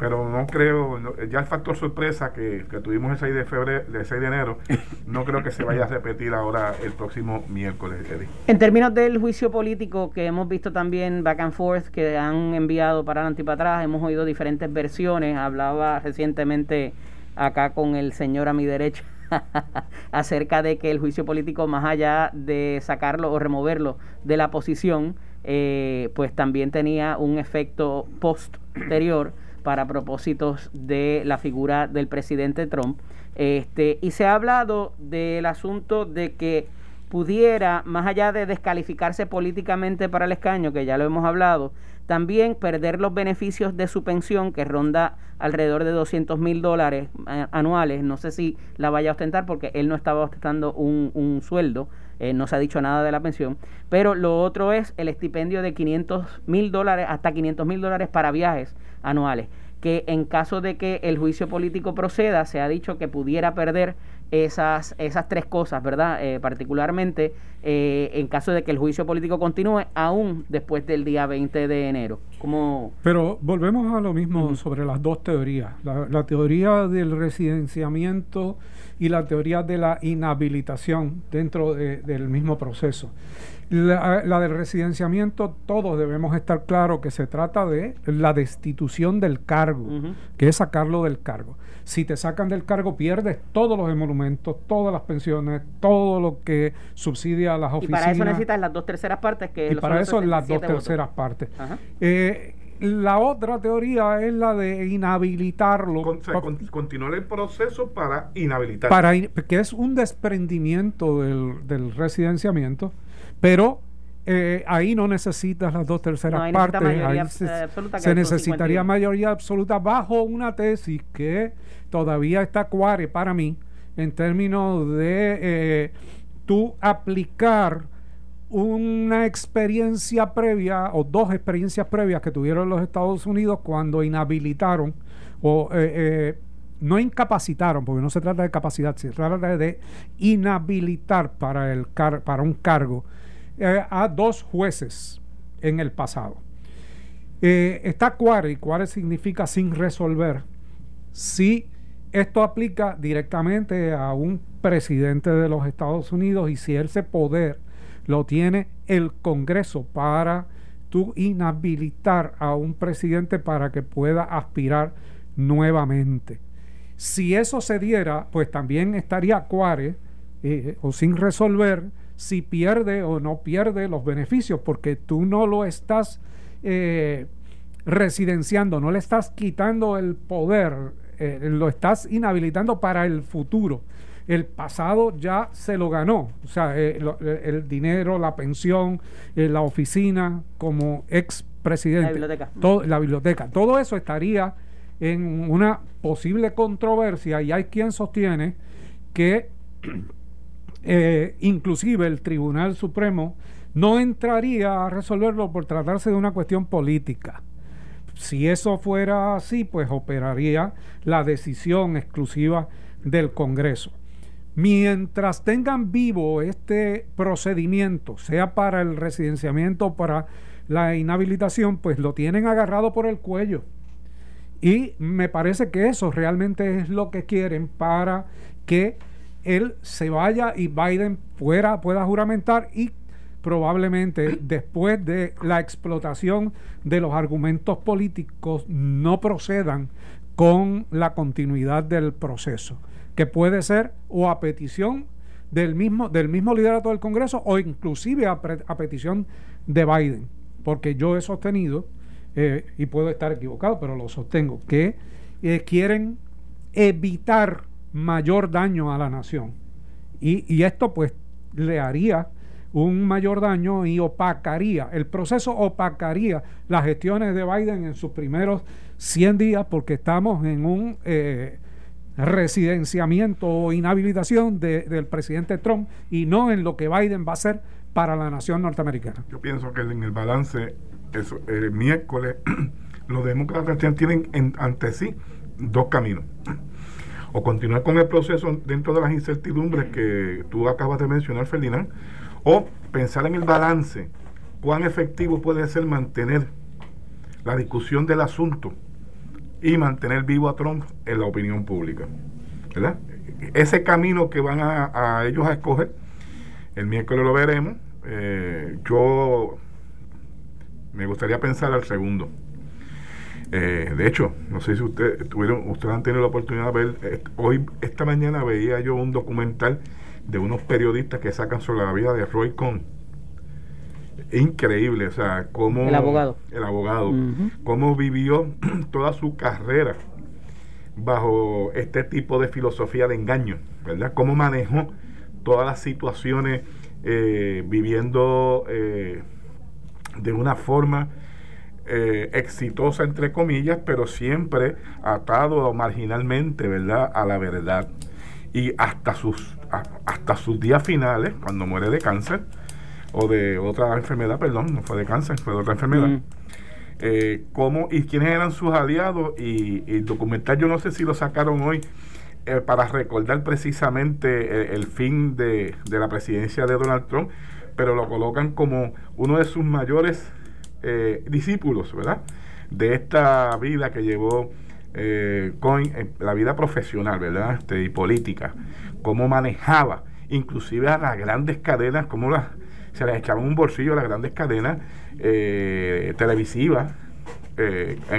pero 0.00 0.26
no 0.30 0.46
creo, 0.46 0.98
ya 1.26 1.40
el 1.40 1.44
factor 1.44 1.76
sorpresa 1.76 2.32
que, 2.32 2.64
tuvimos 2.82 3.12
el 3.12 3.18
6 3.18 3.34
de 3.34 3.44
febrero, 3.44 3.84
de 3.86 4.04
6 4.06 4.18
de 4.18 4.26
enero, 4.26 4.56
no 5.06 5.26
creo 5.26 5.42
que 5.42 5.50
se 5.50 5.62
vaya 5.62 5.84
a 5.84 5.86
repetir 5.86 6.32
ahora 6.32 6.74
el 6.82 6.92
próximo 6.92 7.44
miércoles, 7.48 8.06
En 8.46 8.58
términos 8.58 8.94
del 8.94 9.18
juicio 9.18 9.50
político 9.50 10.10
que 10.10 10.24
hemos 10.24 10.48
visto 10.48 10.72
también 10.72 11.22
back 11.22 11.40
and 11.40 11.52
forth, 11.52 11.88
que 11.88 12.16
han 12.16 12.54
enviado 12.54 13.04
para 13.04 13.20
adelante 13.20 13.42
y 13.42 13.44
para 13.44 13.54
atrás, 13.56 13.84
hemos 13.84 14.02
oído 14.02 14.24
diferentes 14.24 14.72
versiones, 14.72 15.36
hablaba 15.36 16.00
recientemente 16.00 16.94
acá 17.36 17.74
con 17.74 17.94
el 17.94 18.14
señor 18.14 18.48
a 18.48 18.54
mi 18.54 18.64
derecha 18.64 19.04
acerca 20.12 20.62
de 20.62 20.78
que 20.78 20.90
el 20.90 20.98
juicio 20.98 21.26
político, 21.26 21.66
más 21.66 21.84
allá 21.84 22.30
de 22.32 22.78
sacarlo 22.80 23.30
o 23.30 23.38
removerlo 23.38 23.98
de 24.24 24.38
la 24.38 24.50
posición, 24.50 25.16
eh, 25.44 26.08
pues 26.14 26.34
también 26.34 26.70
tenía 26.70 27.18
un 27.18 27.38
efecto 27.38 28.06
posterior 28.18 29.34
para 29.60 29.86
propósitos 29.86 30.70
de 30.72 31.22
la 31.24 31.38
figura 31.38 31.86
del 31.86 32.08
presidente 32.08 32.66
Trump. 32.66 32.98
Este, 33.36 33.98
y 34.02 34.10
se 34.10 34.26
ha 34.26 34.34
hablado 34.34 34.92
del 34.98 35.46
asunto 35.46 36.04
de 36.04 36.34
que 36.34 36.66
pudiera, 37.08 37.82
más 37.84 38.06
allá 38.06 38.32
de 38.32 38.46
descalificarse 38.46 39.26
políticamente 39.26 40.08
para 40.08 40.26
el 40.26 40.32
escaño, 40.32 40.72
que 40.72 40.84
ya 40.84 40.96
lo 40.96 41.04
hemos 41.04 41.24
hablado, 41.24 41.72
también 42.06 42.54
perder 42.54 43.00
los 43.00 43.14
beneficios 43.14 43.76
de 43.76 43.86
su 43.86 44.04
pensión, 44.04 44.52
que 44.52 44.64
ronda 44.64 45.16
alrededor 45.38 45.84
de 45.84 45.90
200 45.90 46.38
mil 46.38 46.62
dólares 46.62 47.08
eh, 47.28 47.46
anuales. 47.50 48.02
No 48.02 48.16
sé 48.16 48.30
si 48.30 48.56
la 48.76 48.90
vaya 48.90 49.10
a 49.10 49.12
ostentar 49.12 49.46
porque 49.46 49.70
él 49.74 49.88
no 49.88 49.94
estaba 49.94 50.20
ostentando 50.20 50.72
un, 50.72 51.40
sueldo, 51.42 51.88
eh, 52.18 52.32
no 52.32 52.46
se 52.46 52.56
ha 52.56 52.58
dicho 52.58 52.80
nada 52.80 53.02
de 53.02 53.12
la 53.12 53.20
pensión. 53.20 53.58
Pero 53.88 54.14
lo 54.14 54.42
otro 54.42 54.72
es 54.72 54.94
el 54.96 55.08
estipendio 55.08 55.62
de 55.62 55.74
500 55.74 56.42
mil 56.46 56.70
dólares, 56.70 57.06
hasta 57.08 57.32
500 57.32 57.66
mil 57.66 57.80
dólares 57.80 58.08
para 58.08 58.30
viajes 58.30 58.74
anuales 59.02 59.48
que 59.80 60.04
en 60.06 60.24
caso 60.24 60.60
de 60.60 60.76
que 60.76 61.00
el 61.02 61.18
juicio 61.18 61.48
político 61.48 61.94
proceda, 61.94 62.44
se 62.44 62.60
ha 62.60 62.68
dicho 62.68 62.98
que 62.98 63.08
pudiera 63.08 63.54
perder 63.54 63.94
esas, 64.30 64.94
esas 64.98 65.28
tres 65.28 65.44
cosas, 65.44 65.82
¿verdad? 65.82 66.24
Eh, 66.24 66.38
particularmente 66.38 67.34
eh, 67.62 68.10
en 68.14 68.28
caso 68.28 68.52
de 68.52 68.62
que 68.62 68.70
el 68.70 68.78
juicio 68.78 69.04
político 69.04 69.38
continúe 69.38 69.82
aún 69.94 70.44
después 70.48 70.86
del 70.86 71.04
día 71.04 71.26
20 71.26 71.66
de 71.66 71.88
enero. 71.88 72.20
Como... 72.38 72.92
Pero 73.02 73.38
volvemos 73.40 73.92
a 73.94 74.00
lo 74.00 74.12
mismo 74.12 74.54
sobre 74.54 74.84
las 74.84 75.02
dos 75.02 75.24
teorías, 75.24 75.72
la, 75.82 76.24
teoría 76.24 76.86
del 76.86 77.16
residenciamiento 77.16 78.56
y 78.98 79.08
la 79.08 79.26
teoría 79.26 79.62
de 79.62 79.78
la 79.78 79.98
inhabilitación 80.02 81.22
dentro 81.30 81.74
del 81.74 82.28
mismo 82.28 82.56
proceso. 82.56 83.10
La, 83.70 84.40
del 84.40 84.50
residenciamiento, 84.50 85.56
todos 85.64 85.96
debemos 85.96 86.34
estar 86.34 86.64
claros 86.64 87.00
que 87.00 87.12
se 87.12 87.28
trata 87.28 87.66
de 87.66 87.94
la 88.04 88.32
destitución 88.32 89.20
del 89.20 89.44
cargo, 89.44 89.86
que 90.36 90.48
es 90.48 90.56
sacarlo 90.56 91.04
del 91.04 91.20
cargo. 91.20 91.56
Si 91.84 92.04
te 92.04 92.16
sacan 92.16 92.48
del 92.48 92.64
cargo, 92.64 92.96
pierdes 92.96 93.38
todos 93.52 93.78
los 93.78 93.90
emolumentos, 93.90 94.56
todas 94.66 94.92
las 94.92 95.02
pensiones, 95.02 95.62
todo 95.78 96.20
lo 96.20 96.40
que 96.44 96.72
subsidia 96.94 97.54
a 97.54 97.58
las 97.58 97.72
oficinas. 97.72 98.00
Y 98.00 98.02
para 98.02 98.12
eso 98.12 98.24
necesitas 98.24 98.60
las 98.60 98.72
dos 98.72 98.86
terceras 98.86 99.18
partes, 99.18 99.50
que 99.50 99.72
y 99.72 99.74
para 99.76 100.00
eso 100.00 100.20
las 100.20 100.48
dos 100.48 100.60
terceras 100.60 101.08
partes. 101.08 101.48
Eh, 102.00 102.54
la 102.80 103.18
otra 103.18 103.58
teoría 103.58 104.20
es 104.22 104.32
la 104.32 104.54
de 104.54 104.86
inhabilitarlo. 104.86 106.02
continuar 106.70 107.14
el 107.14 107.24
proceso 107.24 107.90
para 107.90 108.30
inhabilitarlo. 108.34 108.94
Para 108.94 109.12
que 109.12 109.60
es 109.60 109.72
un 109.72 109.94
desprendimiento 109.94 111.20
del, 111.20 111.66
del 111.66 111.94
residenciamiento 111.94 112.92
pero 113.40 113.80
eh, 114.26 114.64
ahí 114.66 114.94
no 114.94 115.08
necesitas 115.08 115.72
las 115.72 115.86
dos 115.86 116.02
terceras 116.02 116.52
partes. 116.52 116.82
Ahí 116.82 117.20
se, 117.28 118.14
necesitaría 118.14 118.84
mayoría 118.84 119.30
absoluta 119.30 119.78
bajo 119.78 120.22
una 120.22 120.54
tesis 120.54 121.02
que 121.12 121.52
todavía 121.88 122.42
está 122.42 122.66
cuare 122.66 123.08
para 123.08 123.32
mí 123.34 123.56
en 123.96 124.12
términos 124.12 124.88
de 124.90 125.38
eh, 125.40 125.92
tú 126.44 126.74
aplicar 126.80 127.84
una 128.50 129.26
experiencia 129.26 130.34
previa 130.34 130.90
o 130.92 131.02
dos 131.02 131.32
experiencias 131.32 131.86
previas 131.86 132.20
que 132.20 132.30
tuvieron 132.30 132.68
los 132.68 132.82
Estados 132.82 133.26
Unidos 133.26 133.60
cuando 133.62 134.02
inhabilitaron 134.02 134.94
o 135.40 135.70
eh, 135.72 136.38
no 136.80 136.98
incapacitaron, 136.98 137.84
porque 137.84 138.02
no 138.02 138.10
se 138.10 138.20
trata 138.20 138.42
de 138.42 138.50
capacidad, 138.50 138.94
se 138.96 139.10
trata 139.10 139.56
de 139.56 139.80
inhabilitar 140.18 141.32
para, 141.32 141.72
el 141.72 141.86
para 141.86 142.42
un 142.42 142.54
cargo 142.54 143.04
eh, 143.60 143.84
a 143.88 144.08
dos 144.08 144.42
jueces 144.42 145.20
en 145.60 145.80
el 145.80 145.92
pasado. 145.92 146.38
Eh, 147.42 147.80
está 147.84 148.16
cuare, 148.16 148.58
cuare 148.58 148.86
significa 148.86 149.46
sin 149.46 149.74
resolver, 149.74 150.42
si 151.12 151.68
esto 152.12 152.42
aplica 152.42 152.96
directamente 152.98 153.92
a 153.92 154.12
un 154.14 154.40
presidente 154.60 155.30
de 155.30 155.48
los 155.48 155.66
Estados 155.66 156.10
Unidos 156.10 156.50
y 156.50 156.56
si 156.56 156.74
ese 156.74 157.02
poder 157.02 157.58
lo 158.06 158.26
tiene 158.26 158.66
el 158.86 159.12
Congreso 159.12 159.84
para 159.84 160.46
tú 160.88 161.12
inhabilitar 161.16 162.34
a 162.38 162.54
un 162.54 162.74
presidente 162.74 163.38
para 163.38 163.70
que 163.70 163.82
pueda 163.82 164.24
aspirar 164.24 164.94
nuevamente. 165.36 166.40
Si 166.96 167.34
eso 167.34 167.60
se 167.60 167.78
diera, 167.78 168.28
pues 168.30 168.50
también 168.50 168.94
estaría 168.94 169.44
cuare 169.44 169.96
eh, 170.42 170.76
o 170.82 170.92
sin 170.92 171.16
resolver 171.16 171.84
si 172.20 172.42
pierde 172.42 173.02
o 173.02 173.18
no 173.18 173.38
pierde 173.38 173.88
los 173.88 174.04
beneficios, 174.04 174.60
porque 174.60 174.94
tú 174.94 175.24
no 175.24 175.46
lo 175.46 175.64
estás 175.64 176.20
eh, 176.62 177.24
residenciando, 177.86 178.78
no 178.78 178.90
le 178.90 178.98
estás 178.98 179.30
quitando 179.30 179.96
el 179.96 180.16
poder, 180.16 180.74
eh, 181.18 181.38
lo 181.50 181.66
estás 181.66 182.06
inhabilitando 182.12 182.78
para 182.78 183.06
el 183.06 183.22
futuro. 183.22 183.80
El 184.28 184.44
pasado 184.44 185.16
ya 185.16 185.48
se 185.52 185.78
lo 185.78 185.88
ganó, 185.88 186.30
o 186.44 186.46
sea, 186.46 186.78
el 186.78 187.66
dinero, 187.66 188.18
la 188.18 188.36
pensión, 188.36 189.00
la 189.34 189.62
oficina 189.62 190.42
como 190.58 191.04
ex 191.08 191.42
presidente, 191.62 192.20
la 192.20 192.26
biblioteca. 192.26 192.86
la 192.86 192.98
biblioteca, 192.98 193.48
todo 193.48 193.78
eso 193.78 193.96
estaría 193.96 194.54
en 195.00 195.50
una 195.50 195.80
posible 196.02 196.52
controversia 196.52 197.40
y 197.40 197.50
hay 197.50 197.64
quien 197.64 197.92
sostiene 197.92 198.56
que 199.14 199.48
eh, 200.82 201.36
inclusive 201.40 202.06
el 202.06 202.20
Tribunal 202.20 202.76
Supremo 202.76 203.36
no 203.74 204.00
entraría 204.00 204.84
a 204.84 204.90
resolverlo 204.90 205.52
por 205.52 205.66
tratarse 205.66 206.10
de 206.10 206.16
una 206.16 206.32
cuestión 206.32 206.66
política. 206.66 207.42
Si 208.14 208.48
eso 208.48 208.78
fuera 208.78 209.36
así, 209.36 209.64
pues 209.64 209.88
operaría 209.90 210.74
la 211.04 211.24
decisión 211.24 211.96
exclusiva 211.96 212.68
del 213.04 213.32
Congreso. 213.32 213.92
Mientras 214.56 215.44
tengan 215.44 215.92
vivo 215.92 216.42
este 216.42 217.06
procedimiento, 217.16 218.18
sea 218.18 218.54
para 218.54 218.82
el 218.82 218.96
residenciamiento 218.96 219.86
o 219.86 219.94
para 219.94 220.26
la 220.68 220.96
inhabilitación, 220.96 221.78
pues 221.78 221.98
lo 221.98 222.14
tienen 222.14 222.46
agarrado 222.46 222.92
por 222.92 223.06
el 223.06 223.18
cuello 223.18 223.62
y 224.60 224.94
me 224.98 225.28
parece 225.28 225.70
que 225.70 225.88
eso 225.88 226.10
realmente 226.10 226.78
es 226.78 226.88
lo 226.88 227.10
que 227.10 227.24
quieren 227.24 227.68
para 227.68 228.26
que 228.66 228.98
él 229.44 229.74
se 229.82 230.10
vaya 230.10 230.52
y 230.56 230.68
Biden 230.68 231.18
fuera, 231.36 231.80
pueda 231.80 232.04
juramentar 232.04 232.68
y 232.74 232.90
probablemente 233.42 234.38
después 234.40 235.04
de 235.04 235.34
la 235.42 235.60
explotación 235.60 236.52
de 236.84 237.00
los 237.00 237.12
argumentos 237.14 237.78
políticos 237.78 238.64
no 238.68 239.20
procedan 239.20 239.88
con 240.36 240.86
la 240.90 241.14
continuidad 241.14 241.84
del 241.84 242.12
proceso, 242.12 242.78
que 243.14 243.26
puede 243.26 243.62
ser 243.62 243.92
o 244.08 244.30
a 244.30 244.40
petición 244.40 245.06
del 245.50 245.74
mismo, 245.74 246.08
del 246.08 246.28
mismo 246.28 246.54
liderato 246.54 246.90
del 246.90 247.00
Congreso 247.00 247.42
o 247.44 247.58
inclusive 247.58 248.26
a, 248.26 248.32
a 248.32 248.76
petición 248.76 249.26
de 249.66 249.84
Biden, 249.84 250.28
porque 250.64 250.94
yo 250.94 251.16
he 251.16 251.20
sostenido 251.20 251.86
eh, 252.36 252.66
y 252.78 252.86
puedo 252.86 253.10
estar 253.10 253.32
equivocado, 253.32 253.80
pero 253.80 253.96
lo 253.96 254.08
sostengo, 254.08 254.60
que 254.68 254.96
eh, 255.42 255.64
quieren 255.66 256.18
evitar 256.72 257.64
mayor 257.92 258.50
daño 258.50 258.92
a 258.92 258.98
la 258.98 259.10
nación. 259.10 259.54
Y, 260.20 260.44
y, 260.52 260.64
esto 260.64 260.92
pues 260.92 261.14
le 261.54 261.80
haría 261.80 262.28
un 262.72 263.02
mayor 263.02 263.40
daño 263.40 263.86
y 263.86 263.98
opacaría, 263.98 264.88
el 264.92 265.06
proceso 265.06 265.52
opacaría 265.52 266.42
las 266.68 266.84
gestiones 266.84 267.34
de 267.34 267.44
Biden 267.44 267.84
en 267.84 267.94
sus 267.94 268.12
primeros 268.12 268.62
100 268.98 269.38
días 269.38 269.66
porque 269.68 269.94
estamos 269.94 270.44
en 270.44 270.64
un 270.66 270.98
eh, 271.04 271.58
residenciamiento 272.16 273.48
o 273.48 273.72
inhabilitación 273.72 274.60
del 274.60 275.06
presidente 275.06 275.58
Trump 275.58 275.88
y 276.10 276.26
no 276.26 276.52
en 276.52 276.62
lo 276.62 276.76
que 276.76 276.88
Biden 276.88 277.24
va 277.26 277.30
a 277.30 277.34
hacer 277.34 277.62
para 277.92 278.14
la 278.14 278.30
nación 278.30 278.62
norteamericana. 278.62 279.24
Yo 279.30 279.40
pienso 279.40 279.72
que 279.72 279.80
en 279.80 280.02
el 280.02 280.10
balance 280.10 280.76
el 281.48 281.72
miércoles, 281.72 282.36
los 283.08 283.24
demócratas 283.24 283.78
tienen 283.96 284.54
ante 284.58 284.92
sí 284.92 285.14
dos 285.58 285.86
caminos. 285.86 286.24
O 287.32 287.42
continuar 287.42 287.82
con 287.82 287.98
el 287.98 288.08
proceso 288.08 288.60
dentro 288.64 288.92
de 288.94 289.00
las 289.00 289.12
incertidumbres 289.12 289.86
que 289.92 290.44
tú 290.50 290.68
acabas 290.68 290.98
de 290.98 291.06
mencionar, 291.06 291.46
Ferdinand, 291.46 291.88
o 292.42 292.66
pensar 292.92 293.26
en 293.26 293.34
el 293.34 293.42
balance, 293.42 294.08
cuán 294.60 294.82
efectivo 294.82 295.40
puede 295.40 295.66
ser 295.68 295.86
mantener 295.86 296.48
la 297.44 297.56
discusión 297.56 298.06
del 298.06 298.20
asunto 298.20 298.72
y 299.62 299.76
mantener 299.76 300.24
vivo 300.24 300.48
a 300.48 300.56
Trump 300.56 300.84
en 301.06 301.20
la 301.20 301.26
opinión 301.26 301.64
pública. 301.64 302.06
¿verdad? 302.74 302.98
Ese 303.54 303.82
camino 303.82 304.30
que 304.30 304.40
van 304.40 304.60
a, 304.60 305.24
ellos 305.26 305.46
a 305.46 305.52
escoger, 305.52 305.92
el 306.76 306.86
miércoles 306.86 307.24
lo 307.24 307.32
veremos. 307.32 307.76
Eh, 308.04 308.78
yo 308.88 309.58
me 310.92 311.06
gustaría 311.06 311.38
pensar 311.40 311.72
al 311.72 311.84
segundo. 311.84 312.28
Eh, 313.52 313.92
de 313.96 314.06
hecho, 314.06 314.32
no 314.48 314.60
sé 314.60 314.76
si 314.76 314.82
usted, 314.82 315.26
tuvieron, 315.28 315.68
ustedes 315.70 315.94
han 315.94 316.02
tenido 316.02 316.22
la 316.22 316.28
oportunidad 316.28 316.72
de 316.72 316.72
ver, 316.72 316.96
eh, 317.02 317.22
hoy, 317.36 317.66
esta 317.80 318.04
mañana 318.04 318.44
veía 318.44 318.78
yo 318.80 318.94
un 318.94 319.10
documental 319.10 319.80
de 320.26 320.38
unos 320.38 320.62
periodistas 320.62 321.20
que 321.20 321.32
sacan 321.32 321.60
sobre 321.60 321.84
la 321.84 321.92
vida 321.92 322.12
de 322.12 322.26
Roy 322.26 322.52
Cohn. 322.52 322.82
Increíble, 324.32 325.08
o 325.08 325.10
sea, 325.10 325.48
cómo... 325.50 325.88
El 325.88 325.94
abogado. 325.96 326.36
El 326.52 326.62
abogado. 326.62 327.12
Cómo 327.64 327.96
vivió 327.96 328.54
toda 328.92 329.12
su 329.14 329.34
carrera 329.36 329.96
bajo 330.96 331.72
este 331.74 332.04
tipo 332.04 332.38
de 332.38 332.46
filosofía 332.46 333.08
de 333.08 333.16
engaño, 333.16 333.58
¿verdad? 333.84 334.12
Cómo 334.14 334.36
manejó 334.36 334.92
todas 335.42 335.66
las 335.66 335.80
situaciones 335.80 336.62
eh, 337.02 337.64
viviendo 337.66 338.64
de 338.68 340.32
una 340.32 340.54
forma 340.54 341.08
eh, 341.92 342.30
exitosa, 342.34 343.02
entre 343.02 343.32
comillas, 343.32 343.80
pero 343.84 344.06
siempre 344.06 344.76
atado 345.02 345.74
marginalmente, 345.74 346.68
¿verdad?, 346.68 347.10
a 347.12 347.26
la 347.26 347.36
verdad. 347.36 347.88
Y 348.52 348.72
hasta 348.78 349.14
sus, 349.14 349.56
hasta 350.06 350.36
sus 350.36 350.60
días 350.60 350.84
finales, 350.84 351.34
cuando 351.42 351.66
muere 351.66 351.90
de 351.90 351.98
cáncer, 351.98 352.42
o 353.12 353.26
de 353.26 353.58
otra 353.58 353.96
enfermedad, 353.96 354.38
perdón, 354.38 354.72
no 354.72 354.82
fue 354.82 354.98
de 354.98 355.04
cáncer, 355.04 355.40
fue 355.40 355.52
de 355.52 355.58
otra 355.58 355.72
enfermedad. 355.72 356.06
Mm. 356.06 356.22
Eh, 357.00 357.44
cómo 357.52 357.88
y 357.90 358.02
quiénes 358.02 358.28
eran 358.28 358.52
sus 358.52 358.72
aliados 358.72 359.32
y, 359.36 359.82
el 359.92 360.04
documental 360.04 360.58
yo 360.58 360.68
no 360.68 360.78
sé 360.78 360.92
si 360.92 361.02
lo 361.02 361.14
sacaron 361.14 361.60
hoy 361.62 361.80
eh, 362.46 362.60
para 362.60 362.86
recordar 362.86 363.42
precisamente 363.42 364.74
el, 364.74 364.86
fin 364.86 365.34
de, 365.34 365.74
de, 365.88 365.98
la 365.98 366.08
presidencia 366.08 366.66
de 366.66 366.74
Donald 366.74 367.06
Trump 367.06 367.30
pero 367.74 367.94
lo 367.94 368.06
colocan 368.06 368.52
como 368.52 368.92
uno 369.16 369.38
de 369.38 369.46
sus 369.46 369.64
mayores 369.64 370.30
eh, 370.82 371.24
discípulos, 371.28 371.94
¿verdad? 371.94 372.22
De 372.70 372.94
esta 372.94 373.56
vida 373.56 373.90
que 373.90 374.02
llevó 374.02 374.50
eh, 374.94 375.52
con 375.60 375.82
eh, 375.82 376.10
la 376.18 376.34
vida 376.34 376.56
profesional, 376.56 377.18
¿verdad? 377.18 377.58
Este, 377.58 377.82
y 377.82 377.88
política, 377.88 378.54
cómo 379.02 379.28
manejaba, 379.28 380.04
inclusive 380.28 380.88
a 380.88 380.98
las 380.98 381.18
grandes 381.18 381.58
cadenas, 381.58 382.06
cómo 382.06 382.30
las, 382.30 382.46
se 382.92 383.04
les 383.04 383.16
echaba 383.16 383.40
un 383.40 383.54
bolsillo 383.54 383.92
a 383.92 383.96
las 383.96 384.04
grandes 384.04 384.32
cadenas 384.32 384.78
televisivas 386.16 386.94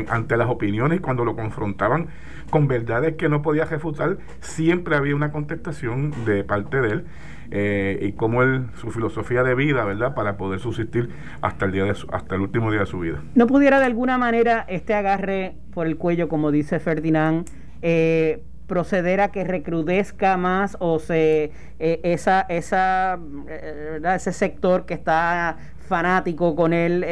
ante 0.10 0.38
las 0.38 0.50
opiniones 0.50 1.02
cuando 1.02 1.26
lo 1.26 1.36
confrontaban 1.36 2.10
con 2.52 2.68
verdades 2.68 3.16
que 3.16 3.28
no 3.28 3.42
podía 3.42 3.66
refutar, 3.66 4.18
siempre 4.40 4.96
había 4.96 5.16
una 5.16 5.32
contestación 5.32 6.14
de 6.26 6.44
parte 6.44 6.80
de 6.80 6.90
él 6.90 7.06
eh, 7.52 8.00
y 8.02 8.14
cómo 8.14 8.44
él, 8.44 8.68
su 8.80 8.92
filosofía 8.92 9.44
de 9.44 9.56
vida, 9.56 9.84
¿verdad? 9.84 10.16
Para 10.16 10.38
poder 10.38 10.60
subsistir 10.60 11.10
hasta 11.42 11.66
el, 11.66 11.72
día 11.74 11.84
de 11.84 11.96
hasta 12.12 12.36
el 12.36 12.42
último 12.42 12.72
día 12.72 12.82
de 12.82 12.86
su 12.86 13.00
vida. 13.00 13.22
¿No 13.36 13.46
pudiera 13.46 13.80
de 13.80 13.86
alguna 13.86 14.18
manera 14.18 14.66
este 14.70 14.94
agarre 14.94 15.56
por 15.74 15.86
el 15.86 15.98
cuello, 15.98 16.30
como 16.30 16.52
dice 16.52 16.80
Ferdinand, 16.80 17.48
eh, 17.82 18.42
proceder 18.68 19.20
a 19.20 19.32
que 19.32 19.44
recrudezca 19.44 20.38
más 20.38 20.78
o 20.80 21.00
se 21.00 21.52
eh, 21.80 22.00
esa 22.04 22.42
esa 22.48 23.20
ese 24.16 24.32
sector 24.32 24.86
que 24.86 24.94
está 24.94 25.58
fanático 25.90 26.56
con 26.56 26.72
él 26.72 27.04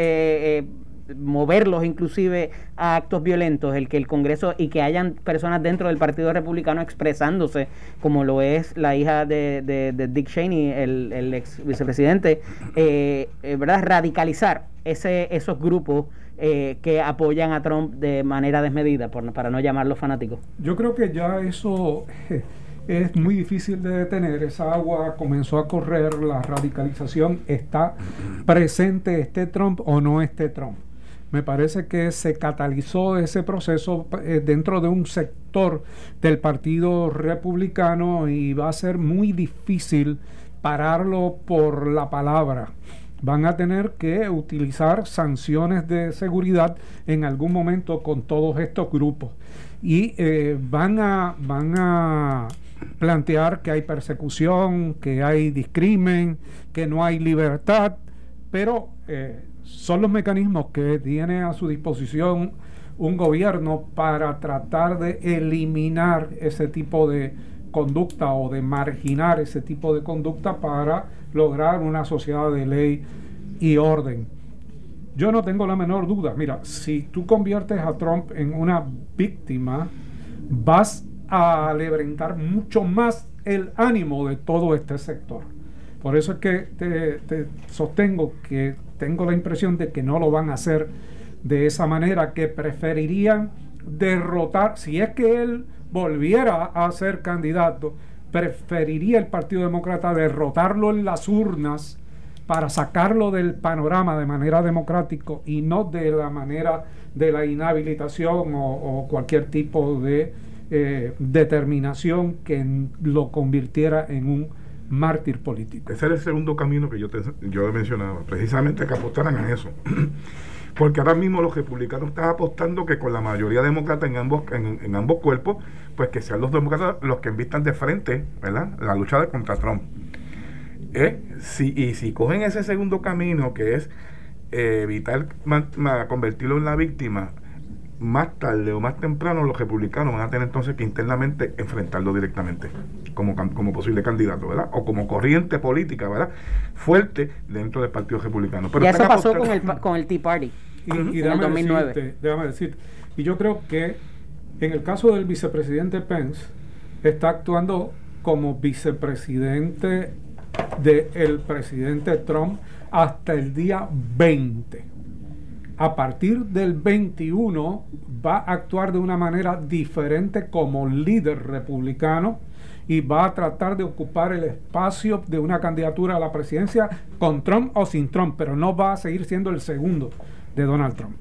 moverlos 1.16 1.84
inclusive 1.84 2.52
a 2.76 2.96
actos 2.96 3.24
violentos, 3.24 3.76
el 3.76 3.88
que 3.88 3.98
el 3.98 4.08
Congreso 4.08 4.54
y 4.58 4.68
que 4.68 4.82
hayan 4.82 5.14
personas 5.14 5.62
dentro 5.62 5.88
del 5.88 5.98
Partido 5.98 6.34
Republicano 6.34 6.82
expresándose, 6.82 7.68
como 8.02 8.24
lo 8.24 8.42
es 8.42 8.78
la 8.78 8.96
hija 8.96 9.26
de, 9.26 9.94
Dick 10.12 10.28
Cheney, 10.28 10.72
el, 10.72 11.34
ex 11.34 11.66
vicepresidente, 11.66 12.42
eh, 12.76 13.30
eh, 13.44 13.56
¿verdad? 13.56 13.84
radicalizar 13.84 14.66
ese, 14.86 15.28
esos 15.32 15.60
grupos 15.60 16.06
eh, 16.42 16.78
que 16.82 17.02
apoyan 17.02 17.52
a 17.52 17.62
Trump 17.62 17.96
de 17.96 18.24
manera 18.24 18.62
desmedida, 18.62 19.10
por, 19.10 19.30
para 19.34 19.50
no 19.50 19.60
llamarlos 19.60 20.00
fanáticos. 20.00 20.40
Yo 20.58 20.76
creo 20.78 20.96
que 20.96 21.12
ya 21.12 21.40
eso 21.42 22.06
es 22.88 23.16
muy 23.16 23.36
difícil 23.36 23.84
de 23.84 23.90
detener. 23.90 24.42
Esa 24.44 24.74
agua 24.74 25.16
comenzó 25.18 25.58
a 25.58 25.68
correr, 25.68 26.14
la 26.16 26.42
radicalización 26.42 27.42
está 27.48 27.96
presente, 28.46 29.20
esté 29.20 29.48
Trump 29.48 29.82
o 29.84 30.00
no 30.00 30.22
esté 30.22 30.48
Trump. 30.48 30.78
Me 31.32 31.44
parece 31.44 31.88
que 31.88 32.12
se 32.12 32.38
catalizó 32.38 33.18
ese 33.18 33.44
proceso 33.44 34.08
eh, 34.24 34.42
dentro 34.44 34.82
de 34.82 34.88
un 34.88 35.06
sector 35.06 35.84
del 36.22 36.40
Partido 36.40 37.10
Republicano 37.10 38.28
y 38.28 38.54
va 38.54 38.70
a 38.70 38.74
ser 38.74 38.98
muy 38.98 39.32
difícil 39.32 40.20
pararlo 40.62 41.38
por 41.46 41.88
la 41.88 42.10
palabra. 42.10 42.72
Van 43.22 43.46
a 43.46 43.58
tener 43.58 43.94
que 43.98 44.30
utilizar 44.30 45.06
sanciones 45.06 45.88
de 45.88 46.14
seguridad 46.14 46.78
en 47.06 47.26
algún 47.26 47.52
momento 47.52 48.02
con 48.02 48.22
todos 48.24 48.60
estos 48.60 48.90
grupos 48.92 49.32
y 49.82 50.14
eh, 50.18 50.58
van 50.60 51.00
a 51.00 51.36
van 51.38 51.78
a 51.78 52.48
plantear 52.98 53.62
que 53.62 53.72
hay 53.72 53.82
persecución, 53.82 54.94
que 54.96 55.22
hay 55.24 55.52
discrimen, 55.52 56.38
que 56.72 56.88
no 56.88 57.04
hay 57.04 57.20
libertad, 57.20 57.98
pero 58.52 58.90
eh, 59.08 59.49
son 59.70 60.02
los 60.02 60.12
mecanismos 60.12 60.68
que 60.74 61.00
tiene 61.00 61.44
a 61.44 61.54
su 61.54 61.68
disposición 61.68 62.52
un 62.98 63.16
gobierno 63.16 63.84
para 63.96 64.40
tratar 64.40 65.00
de 65.00 65.20
eliminar 65.22 66.30
ese 66.42 66.68
tipo 66.68 67.10
de 67.10 67.34
conducta 67.72 68.34
o 68.34 68.50
de 68.50 68.62
marginar 68.62 69.40
ese 69.40 69.62
tipo 69.62 69.96
de 69.96 70.04
conducta 70.04 70.58
para 70.58 71.06
lograr 71.34 71.80
una 71.80 72.04
sociedad 72.04 72.52
de 72.52 72.66
ley 72.66 73.04
y 73.60 73.78
orden. 73.78 74.28
Yo 75.16 75.32
no 75.32 75.44
tengo 75.44 75.68
la 75.68 75.76
menor 75.76 76.08
duda. 76.08 76.34
Mira, 76.36 76.60
si 76.64 77.04
tú 77.04 77.26
conviertes 77.26 77.80
a 77.80 77.98
Trump 77.98 78.32
en 78.36 78.54
una 78.54 78.86
víctima, 79.18 79.88
vas 80.50 81.06
a 81.28 81.70
alebrentar 81.70 82.38
mucho 82.38 82.84
más 82.84 83.28
el 83.46 83.72
ánimo 83.76 84.28
de 84.28 84.36
todo 84.36 84.76
este 84.76 84.98
sector. 84.98 85.44
Por 86.02 86.16
eso 86.16 86.34
es 86.34 86.38
que 86.40 86.60
te, 86.78 87.48
sostengo 87.68 88.34
que 88.48 88.76
tengo 89.00 89.26
la 89.26 89.34
impresión 89.34 89.78
de 89.78 89.92
que 89.92 90.04
no 90.04 90.20
lo 90.20 90.30
van 90.30 90.52
a 90.52 90.54
hacer 90.54 90.90
de 91.44 91.66
esa 91.66 91.88
manera, 91.88 92.34
que 92.34 92.48
preferirían 92.48 93.52
derrotar, 93.86 94.78
si 94.78 95.02
es 95.02 95.10
que 95.12 95.42
él 95.42 95.66
volviera 95.92 96.66
a 96.66 96.92
ser 96.92 97.22
candidato, 97.22 97.96
preferiría 98.32 99.18
el 99.18 99.28
Partido 99.28 99.64
Demócrata 99.64 100.14
derrotarlo 100.14 100.92
en 100.92 101.06
las 101.06 101.28
urnas 101.28 101.98
para 102.46 102.70
sacarlo 102.70 103.32
del 103.32 103.56
panorama 103.56 104.18
de 104.20 104.26
manera 104.26 104.62
democrática 104.62 105.34
y 105.46 105.62
no 105.62 105.86
de 105.86 106.12
la 106.12 106.30
manera 106.30 106.86
de 107.16 107.32
la 107.32 107.46
inhabilitación 107.46 108.54
o 108.54 109.08
cualquier 109.10 109.46
tipo 109.50 110.00
de 110.00 110.34
eh, 110.72 111.14
determinación 111.18 112.36
que 112.44 112.64
lo 113.02 113.32
convirtiera 113.32 114.06
en 114.08 114.30
un 114.30 114.48
mártir 114.90 115.40
político. 115.40 115.94
Ese 115.94 116.08
era 116.08 116.16
el 116.16 116.22
segundo 116.22 116.56
camino 116.56 116.90
que 116.90 117.00
yo, 117.00 117.10
te, 117.10 117.22
yo 117.42 117.72
mencionaba, 117.72 118.22
precisamente 118.22 118.86
que 118.86 118.94
apostaran 118.94 119.36
a 119.38 119.52
eso. 119.52 119.70
Porque 120.76 121.02
ahora 121.02 121.16
mismo 121.16 121.42
los 121.42 121.56
republicanos 121.56 122.10
están 122.10 122.30
apostando 122.30 122.86
que 122.86 123.00
con 123.00 123.12
la 123.12 123.22
mayoría 123.22 123.62
demócrata 123.62 124.08
en 124.08 124.18
ambos, 124.18 124.44
en, 124.52 124.96
ambos 124.96 125.20
cuerpos, 125.20 125.58
pues 125.98 126.10
que 126.10 126.22
sean 126.22 126.40
los 126.40 126.52
demócratas 126.52 126.96
los 127.02 127.20
que 127.20 127.30
invistan 127.30 127.64
de 127.64 127.74
frente, 127.74 128.26
¿verdad? 128.42 128.80
La 128.80 128.96
lucha 128.96 129.28
contra 129.28 129.58
Trump. 129.58 129.82
¿Eh? 130.94 131.22
Si, 131.40 131.74
y 131.76 131.96
si 131.96 132.14
cogen 132.14 132.44
ese 132.44 132.64
segundo 132.64 133.02
camino, 133.02 133.54
que 133.54 133.76
es 133.76 133.90
eh, 134.52 134.82
evitar 134.84 135.28
convertirlo 136.08 136.58
en 136.58 136.66
la 136.66 136.76
víctima, 136.76 137.32
más 138.00 138.40
tarde 138.40 138.72
o 138.72 138.80
más 138.80 138.98
temprano 138.98 139.44
los 139.44 139.58
republicanos 139.58 140.14
van 140.14 140.24
a 140.24 140.30
tener 140.30 140.48
entonces 140.48 140.76
que 140.76 140.84
internamente 140.84 141.54
enfrentarlo 141.58 142.14
directamente 142.14 142.70
como, 143.14 143.36
como 143.36 143.74
posible 143.74 144.02
candidato, 144.04 144.48
¿verdad? 144.48 144.70
O 144.72 144.86
como 144.86 145.08
corriente 145.08 145.60
política, 145.60 146.08
¿verdad? 146.08 146.30
Fuerte 146.76 147.32
dentro 147.48 147.82
del 147.82 147.92
Partido 147.92 148.20
Republicano. 148.22 148.70
Pero 148.72 148.86
y 148.86 148.88
eso 148.88 149.08
pasó 149.08 149.38
con 149.38 149.52
el, 149.52 149.62
con 149.62 149.96
el 149.96 150.08
Tea 150.08 150.22
Party 150.22 150.52
y, 150.86 151.18
y 151.18 151.22
en 151.22 151.40
2009. 151.40 152.16
déjame 152.22 152.48
decirte, 152.48 152.78
y 153.18 153.24
yo 153.24 153.38
creo 153.38 153.62
que 153.68 153.98
en 154.62 154.74
el 154.74 154.84
caso 154.84 155.14
del 155.16 155.26
vicepresidente 155.26 156.02
Pence, 156.02 156.46
está 157.04 157.30
actuando 157.30 157.94
como 158.22 158.56
vicepresidente 158.56 160.12
del 160.82 161.40
presidente 161.40 162.18
Trump 162.18 162.60
hasta 162.92 163.34
el 163.34 163.54
día 163.54 163.88
20 164.18 164.99
a 165.80 165.96
partir 165.96 166.40
del 166.40 166.74
21 166.74 167.86
va 168.24 168.40
a 168.40 168.52
actuar 168.52 168.92
de 168.92 169.00
una 169.00 169.16
manera 169.16 169.56
diferente 169.56 170.50
como 170.50 170.86
líder 170.88 171.48
republicano 171.48 172.40
y 172.86 173.00
va 173.00 173.24
a 173.24 173.34
tratar 173.34 173.78
de 173.78 173.86
ocupar 173.86 174.34
el 174.34 174.44
espacio 174.44 175.24
de 175.28 175.40
una 175.40 175.62
candidatura 175.62 176.18
a 176.18 176.20
la 176.20 176.34
presidencia 176.34 176.90
con 177.18 177.44
Trump 177.46 177.72
o 177.78 177.86
sin 177.86 178.10
Trump, 178.10 178.36
pero 178.38 178.58
no 178.58 178.76
va 178.76 178.92
a 178.92 178.98
seguir 178.98 179.24
siendo 179.24 179.52
el 179.52 179.62
segundo 179.62 180.10
de 180.54 180.64
Donald 180.64 180.96
Trump. 180.96 181.16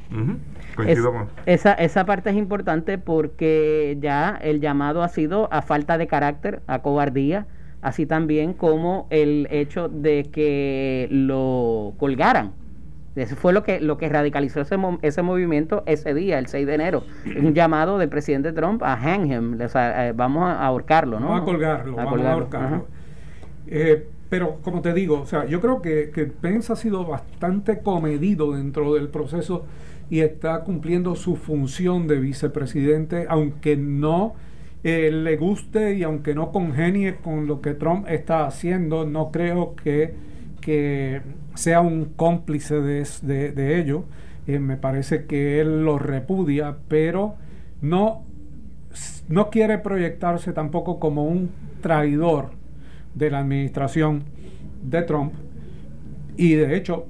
esa, 1.46 1.74
esa 1.74 2.04
parte 2.04 2.30
es 2.30 2.36
importante 2.36 2.98
porque 2.98 3.96
ya 4.00 4.36
el 4.42 4.60
llamado 4.60 5.04
ha 5.04 5.08
sido 5.08 5.48
a 5.52 5.62
falta 5.62 5.98
de 5.98 6.08
carácter, 6.08 6.62
a 6.66 6.80
cobardía, 6.80 7.46
así 7.80 8.06
también 8.06 8.54
como 8.54 9.06
el 9.10 9.46
hecho 9.52 9.88
de 9.88 10.24
que 10.32 11.06
lo 11.12 11.92
colgaran 11.96 12.54
eso 13.16 13.36
fue 13.36 13.52
lo 13.52 13.62
que, 13.62 13.80
lo 13.80 13.98
que 13.98 14.08
radicalizó 14.08 14.60
ese, 14.60 14.76
ese 15.02 15.22
movimiento 15.22 15.82
ese 15.86 16.14
día, 16.14 16.38
el 16.38 16.46
6 16.46 16.66
de 16.66 16.74
enero. 16.74 17.04
Un 17.26 17.54
llamado 17.54 17.98
del 17.98 18.08
presidente 18.08 18.52
Trump 18.52 18.82
a 18.82 18.96
hang 18.96 19.32
him, 19.32 19.60
o 19.60 19.68
sea, 19.68 20.08
eh, 20.08 20.12
vamos 20.12 20.44
a 20.44 20.64
ahorcarlo, 20.64 21.18
¿no? 21.18 21.28
Vamos 21.28 21.42
a 21.42 21.44
colgarlo, 21.44 21.96
vamos 21.96 22.20
a 22.20 22.32
ahorcarlo. 22.32 22.86
Eh, 23.66 24.06
pero 24.28 24.58
como 24.62 24.82
te 24.82 24.92
digo, 24.92 25.20
o 25.20 25.26
sea, 25.26 25.46
yo 25.46 25.60
creo 25.60 25.80
que, 25.82 26.10
que 26.10 26.26
Pence 26.26 26.72
ha 26.72 26.76
sido 26.76 27.04
bastante 27.04 27.80
comedido 27.80 28.52
dentro 28.52 28.94
del 28.94 29.08
proceso 29.08 29.64
y 30.10 30.20
está 30.20 30.60
cumpliendo 30.60 31.16
su 31.16 31.36
función 31.36 32.06
de 32.06 32.18
vicepresidente, 32.18 33.26
aunque 33.28 33.76
no 33.76 34.34
eh, 34.84 35.10
le 35.10 35.36
guste 35.36 35.94
y 35.94 36.02
aunque 36.02 36.34
no 36.34 36.52
congenie 36.52 37.16
con 37.16 37.46
lo 37.46 37.60
que 37.60 37.74
Trump 37.74 38.06
está 38.08 38.46
haciendo, 38.46 39.04
no 39.04 39.30
creo 39.30 39.74
que, 39.74 40.14
que 40.68 41.22
sea 41.54 41.80
un 41.80 42.12
cómplice 42.14 42.74
de, 42.82 43.52
de, 43.52 43.80
ello. 43.80 44.04
Eh, 44.46 44.58
me 44.58 44.76
parece 44.76 45.24
que 45.24 45.62
él 45.62 45.82
lo 45.82 45.98
repudia, 45.98 46.76
pero 46.88 47.36
no, 47.80 48.26
no 49.30 49.48
quiere 49.48 49.78
proyectarse 49.78 50.52
tampoco 50.52 51.00
como 51.00 51.24
un 51.24 51.48
traidor 51.80 52.50
de 53.14 53.30
la 53.30 53.38
administración 53.38 54.24
de 54.82 55.00
Trump. 55.04 55.32
Y 56.36 56.56
de 56.56 56.76
hecho, 56.76 57.06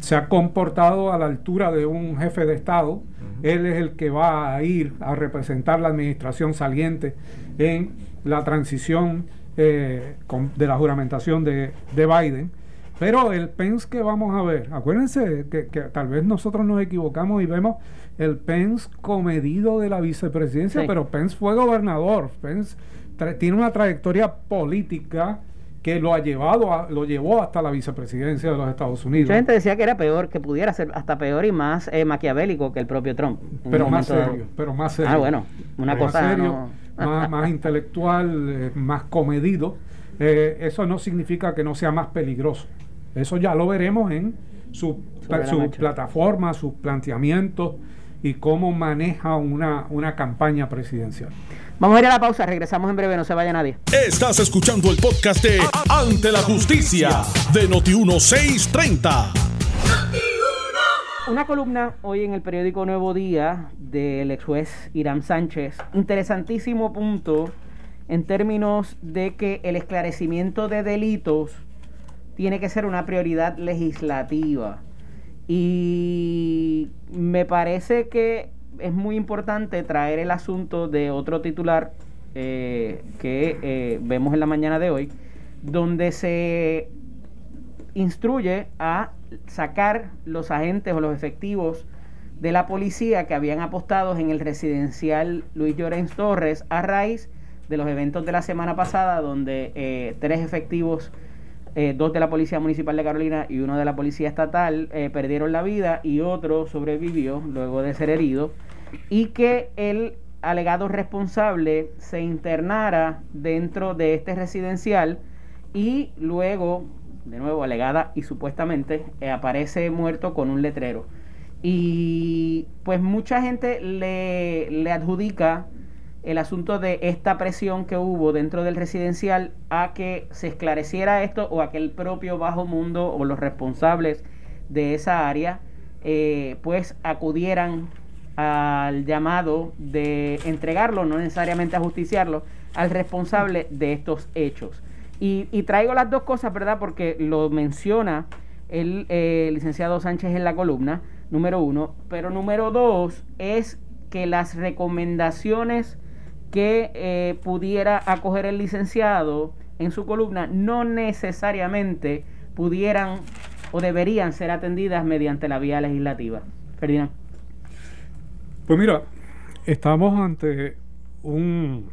se 0.00 0.16
ha 0.16 0.28
comportado 0.28 1.12
a 1.12 1.18
la 1.18 1.26
altura 1.26 1.70
de 1.70 1.86
un 1.86 2.16
jefe 2.16 2.46
de 2.46 2.54
Estado. 2.54 3.00
Él 3.44 3.64
es 3.64 3.76
el 3.76 3.90
que 3.92 4.10
va 4.10 4.56
a 4.56 4.64
ir 4.64 4.94
a 4.98 5.14
representar 5.14 5.78
la 5.78 5.86
administración 5.86 6.52
saliente 6.52 7.14
en 7.58 7.92
la 8.24 8.42
transición 8.42 9.26
eh, 9.56 10.16
de 10.56 10.66
la 10.66 10.76
juramentación 10.76 11.44
de, 11.44 11.72
de 11.94 12.06
Biden. 12.06 12.50
Pero 12.98 13.32
el 13.32 13.50
Pence 13.50 13.86
que 13.90 14.02
vamos 14.02 14.34
a 14.34 14.42
ver, 14.42 14.68
acuérdense 14.72 15.46
que, 15.50 15.62
tal 15.92 16.08
vez 16.08 16.24
nosotros 16.24 16.64
nos 16.64 16.80
equivocamos 16.80 17.42
y 17.42 17.46
vemos 17.46 17.76
el 18.16 18.38
Pence 18.38 18.88
comedido 19.02 19.80
de 19.80 19.90
la 19.90 20.00
vicepresidencia, 20.00 20.84
pero 20.86 21.08
Pence 21.08 21.36
fue 21.36 21.54
gobernador, 21.54 22.30
Pence 22.40 22.76
tiene 23.38 23.56
una 23.56 23.70
trayectoria 23.70 24.32
política 24.32 25.40
que 25.82 26.00
lo 26.00 26.12
ha 26.12 26.18
llevado 26.18 26.88
lo 26.90 27.04
llevó 27.04 27.40
hasta 27.40 27.62
la 27.62 27.70
vicepresidencia 27.70 28.50
de 28.50 28.56
los 28.56 28.68
Estados 28.68 29.04
Unidos. 29.04 29.28
Mucha 29.28 29.36
gente 29.36 29.52
decía 29.52 29.76
que 29.76 29.84
era 29.84 29.96
peor, 29.96 30.28
que 30.28 30.40
pudiera 30.40 30.72
ser 30.72 30.90
hasta 30.94 31.16
peor 31.16 31.44
y 31.44 31.52
más 31.52 31.88
eh, 31.92 32.04
maquiavélico 32.04 32.72
que 32.72 32.80
el 32.80 32.86
propio 32.86 33.14
Trump. 33.14 33.40
Pero 33.70 33.88
más 33.88 34.06
serio, 34.06 34.46
pero 34.56 34.74
más 34.74 34.94
serio. 34.94 35.12
Ah, 35.12 35.16
bueno, 35.16 35.46
una 35.78 35.96
cosa 35.96 36.36
más 36.96 37.50
intelectual, 37.50 38.48
eh, 38.48 38.70
más 38.74 39.04
comedido. 39.04 39.76
Eh, 40.18 40.58
eso 40.60 40.86
no 40.86 40.98
significa 40.98 41.54
que 41.54 41.62
no 41.62 41.74
sea 41.74 41.92
más 41.92 42.08
peligroso. 42.08 42.66
Eso 43.14 43.36
ya 43.36 43.54
lo 43.54 43.66
veremos 43.66 44.10
en 44.12 44.34
su, 44.72 45.02
plataforma, 45.78 46.54
sus 46.54 46.74
planteamientos 46.74 47.76
y 48.22 48.34
cómo 48.34 48.72
maneja 48.72 49.36
una, 49.36 49.86
una 49.90 50.14
campaña 50.14 50.68
presidencial. 50.68 51.30
Vamos 51.78 51.96
a 51.96 52.00
ir 52.00 52.06
a 52.06 52.10
la 52.10 52.20
pausa, 52.20 52.46
regresamos 52.46 52.88
en 52.90 52.96
breve, 52.96 53.16
no 53.16 53.24
se 53.24 53.34
vaya 53.34 53.52
nadie. 53.52 53.76
Estás 54.06 54.38
escuchando 54.38 54.90
el 54.90 54.96
podcast 54.96 55.42
de 55.42 55.60
Ante 55.90 56.32
la 56.32 56.40
Justicia 56.40 57.22
de 57.52 57.68
Noti1630. 57.68 60.35
Una 61.28 61.44
columna 61.44 61.96
hoy 62.02 62.22
en 62.22 62.34
el 62.34 62.40
periódico 62.40 62.86
Nuevo 62.86 63.12
Día 63.12 63.70
del 63.78 64.30
ex 64.30 64.44
juez 64.44 64.90
Irán 64.94 65.22
Sánchez. 65.24 65.76
Interesantísimo 65.92 66.92
punto 66.92 67.50
en 68.06 68.22
términos 68.22 68.96
de 69.02 69.34
que 69.34 69.60
el 69.64 69.74
esclarecimiento 69.74 70.68
de 70.68 70.84
delitos 70.84 71.50
tiene 72.36 72.60
que 72.60 72.68
ser 72.68 72.86
una 72.86 73.06
prioridad 73.06 73.58
legislativa. 73.58 74.82
Y 75.48 76.90
me 77.10 77.44
parece 77.44 78.06
que 78.08 78.50
es 78.78 78.92
muy 78.92 79.16
importante 79.16 79.82
traer 79.82 80.20
el 80.20 80.30
asunto 80.30 80.86
de 80.86 81.10
otro 81.10 81.40
titular 81.40 81.90
eh, 82.36 83.02
que 83.18 83.58
eh, 83.62 83.98
vemos 84.00 84.32
en 84.32 84.38
la 84.38 84.46
mañana 84.46 84.78
de 84.78 84.90
hoy, 84.92 85.10
donde 85.60 86.12
se 86.12 86.88
instruye 87.96 88.66
a 88.78 89.12
sacar 89.46 90.10
los 90.26 90.50
agentes 90.50 90.92
o 90.92 91.00
los 91.00 91.16
efectivos 91.16 91.86
de 92.38 92.52
la 92.52 92.66
policía 92.66 93.26
que 93.26 93.34
habían 93.34 93.60
apostado 93.60 94.14
en 94.18 94.28
el 94.28 94.38
residencial 94.38 95.44
Luis 95.54 95.76
Llorens 95.76 96.14
Torres 96.14 96.64
a 96.68 96.82
raíz 96.82 97.30
de 97.70 97.78
los 97.78 97.88
eventos 97.88 98.26
de 98.26 98.32
la 98.32 98.42
semana 98.42 98.76
pasada 98.76 99.22
donde 99.22 99.72
eh, 99.74 100.14
tres 100.20 100.40
efectivos, 100.40 101.10
eh, 101.74 101.94
dos 101.96 102.12
de 102.12 102.20
la 102.20 102.28
Policía 102.28 102.60
Municipal 102.60 102.98
de 102.98 103.02
Carolina 103.02 103.46
y 103.48 103.60
uno 103.60 103.78
de 103.78 103.86
la 103.86 103.96
Policía 103.96 104.28
Estatal 104.28 104.90
eh, 104.92 105.08
perdieron 105.10 105.50
la 105.52 105.62
vida 105.62 106.00
y 106.02 106.20
otro 106.20 106.66
sobrevivió 106.66 107.42
luego 107.48 107.80
de 107.80 107.94
ser 107.94 108.10
herido 108.10 108.52
y 109.08 109.28
que 109.28 109.70
el 109.76 110.16
alegado 110.42 110.88
responsable 110.88 111.92
se 111.96 112.20
internara 112.20 113.22
dentro 113.32 113.94
de 113.94 114.12
este 114.12 114.34
residencial 114.34 115.18
y 115.72 116.10
luego, 116.18 116.84
de 117.26 117.38
nuevo 117.38 117.62
alegada 117.62 118.12
y 118.14 118.22
supuestamente, 118.22 119.04
aparece 119.32 119.90
muerto 119.90 120.34
con 120.34 120.50
un 120.50 120.62
letrero. 120.62 121.06
Y 121.62 122.68
pues 122.84 123.00
mucha 123.00 123.42
gente 123.42 123.80
le, 123.80 124.70
le 124.70 124.92
adjudica 124.92 125.66
el 126.22 126.38
asunto 126.38 126.78
de 126.78 126.98
esta 127.02 127.38
presión 127.38 127.84
que 127.84 127.96
hubo 127.96 128.32
dentro 128.32 128.64
del 128.64 128.74
residencial 128.74 129.52
a 129.70 129.92
que 129.94 130.26
se 130.32 130.48
esclareciera 130.48 131.22
esto 131.22 131.48
o 131.50 131.62
a 131.62 131.70
que 131.70 131.78
el 131.78 131.92
propio 131.92 132.36
bajo 132.36 132.66
mundo 132.66 133.14
o 133.14 133.24
los 133.24 133.38
responsables 133.38 134.24
de 134.68 134.94
esa 134.94 135.28
área 135.28 135.60
eh, 136.02 136.56
pues 136.62 136.96
acudieran 137.02 137.88
al 138.36 139.06
llamado 139.06 139.72
de 139.78 140.40
entregarlo, 140.44 141.04
no 141.04 141.18
necesariamente 141.18 141.76
a 141.76 141.80
justiciarlo, 141.80 142.42
al 142.74 142.90
responsable 142.90 143.66
de 143.70 143.92
estos 143.92 144.28
hechos. 144.34 144.82
Y, 145.18 145.62
traigo 145.62 145.94
las 145.94 146.10
dos 146.10 146.22
cosas, 146.22 146.52
¿verdad? 146.52 146.78
Porque 146.78 147.16
lo 147.18 147.48
menciona 147.48 148.26
el 148.68 149.06
eh, 149.08 149.50
licenciado 149.52 150.00
Sánchez 150.00 150.34
en 150.34 150.44
la 150.44 150.54
columna, 150.54 151.02
número 151.30 151.60
uno, 151.60 151.94
pero 152.08 152.30
número 152.30 152.70
dos 152.70 153.24
es 153.38 153.78
que 154.10 154.26
las 154.26 154.54
recomendaciones 154.56 155.98
que 156.50 156.90
eh, 156.94 157.38
pudiera 157.42 158.02
acoger 158.06 158.46
el 158.46 158.58
licenciado 158.58 159.54
en 159.78 159.90
su 159.90 160.06
columna 160.06 160.46
no 160.46 160.84
necesariamente 160.84 162.24
pudieran 162.54 163.20
o 163.72 163.80
deberían 163.80 164.32
ser 164.32 164.50
atendidas 164.50 165.04
mediante 165.04 165.48
la 165.48 165.58
vía 165.58 165.80
legislativa. 165.80 166.42
Ferdinand. 166.78 167.10
Pues 168.66 168.78
mira, 168.78 169.02
estamos 169.66 170.18
ante 170.18 170.76
un 171.22 171.88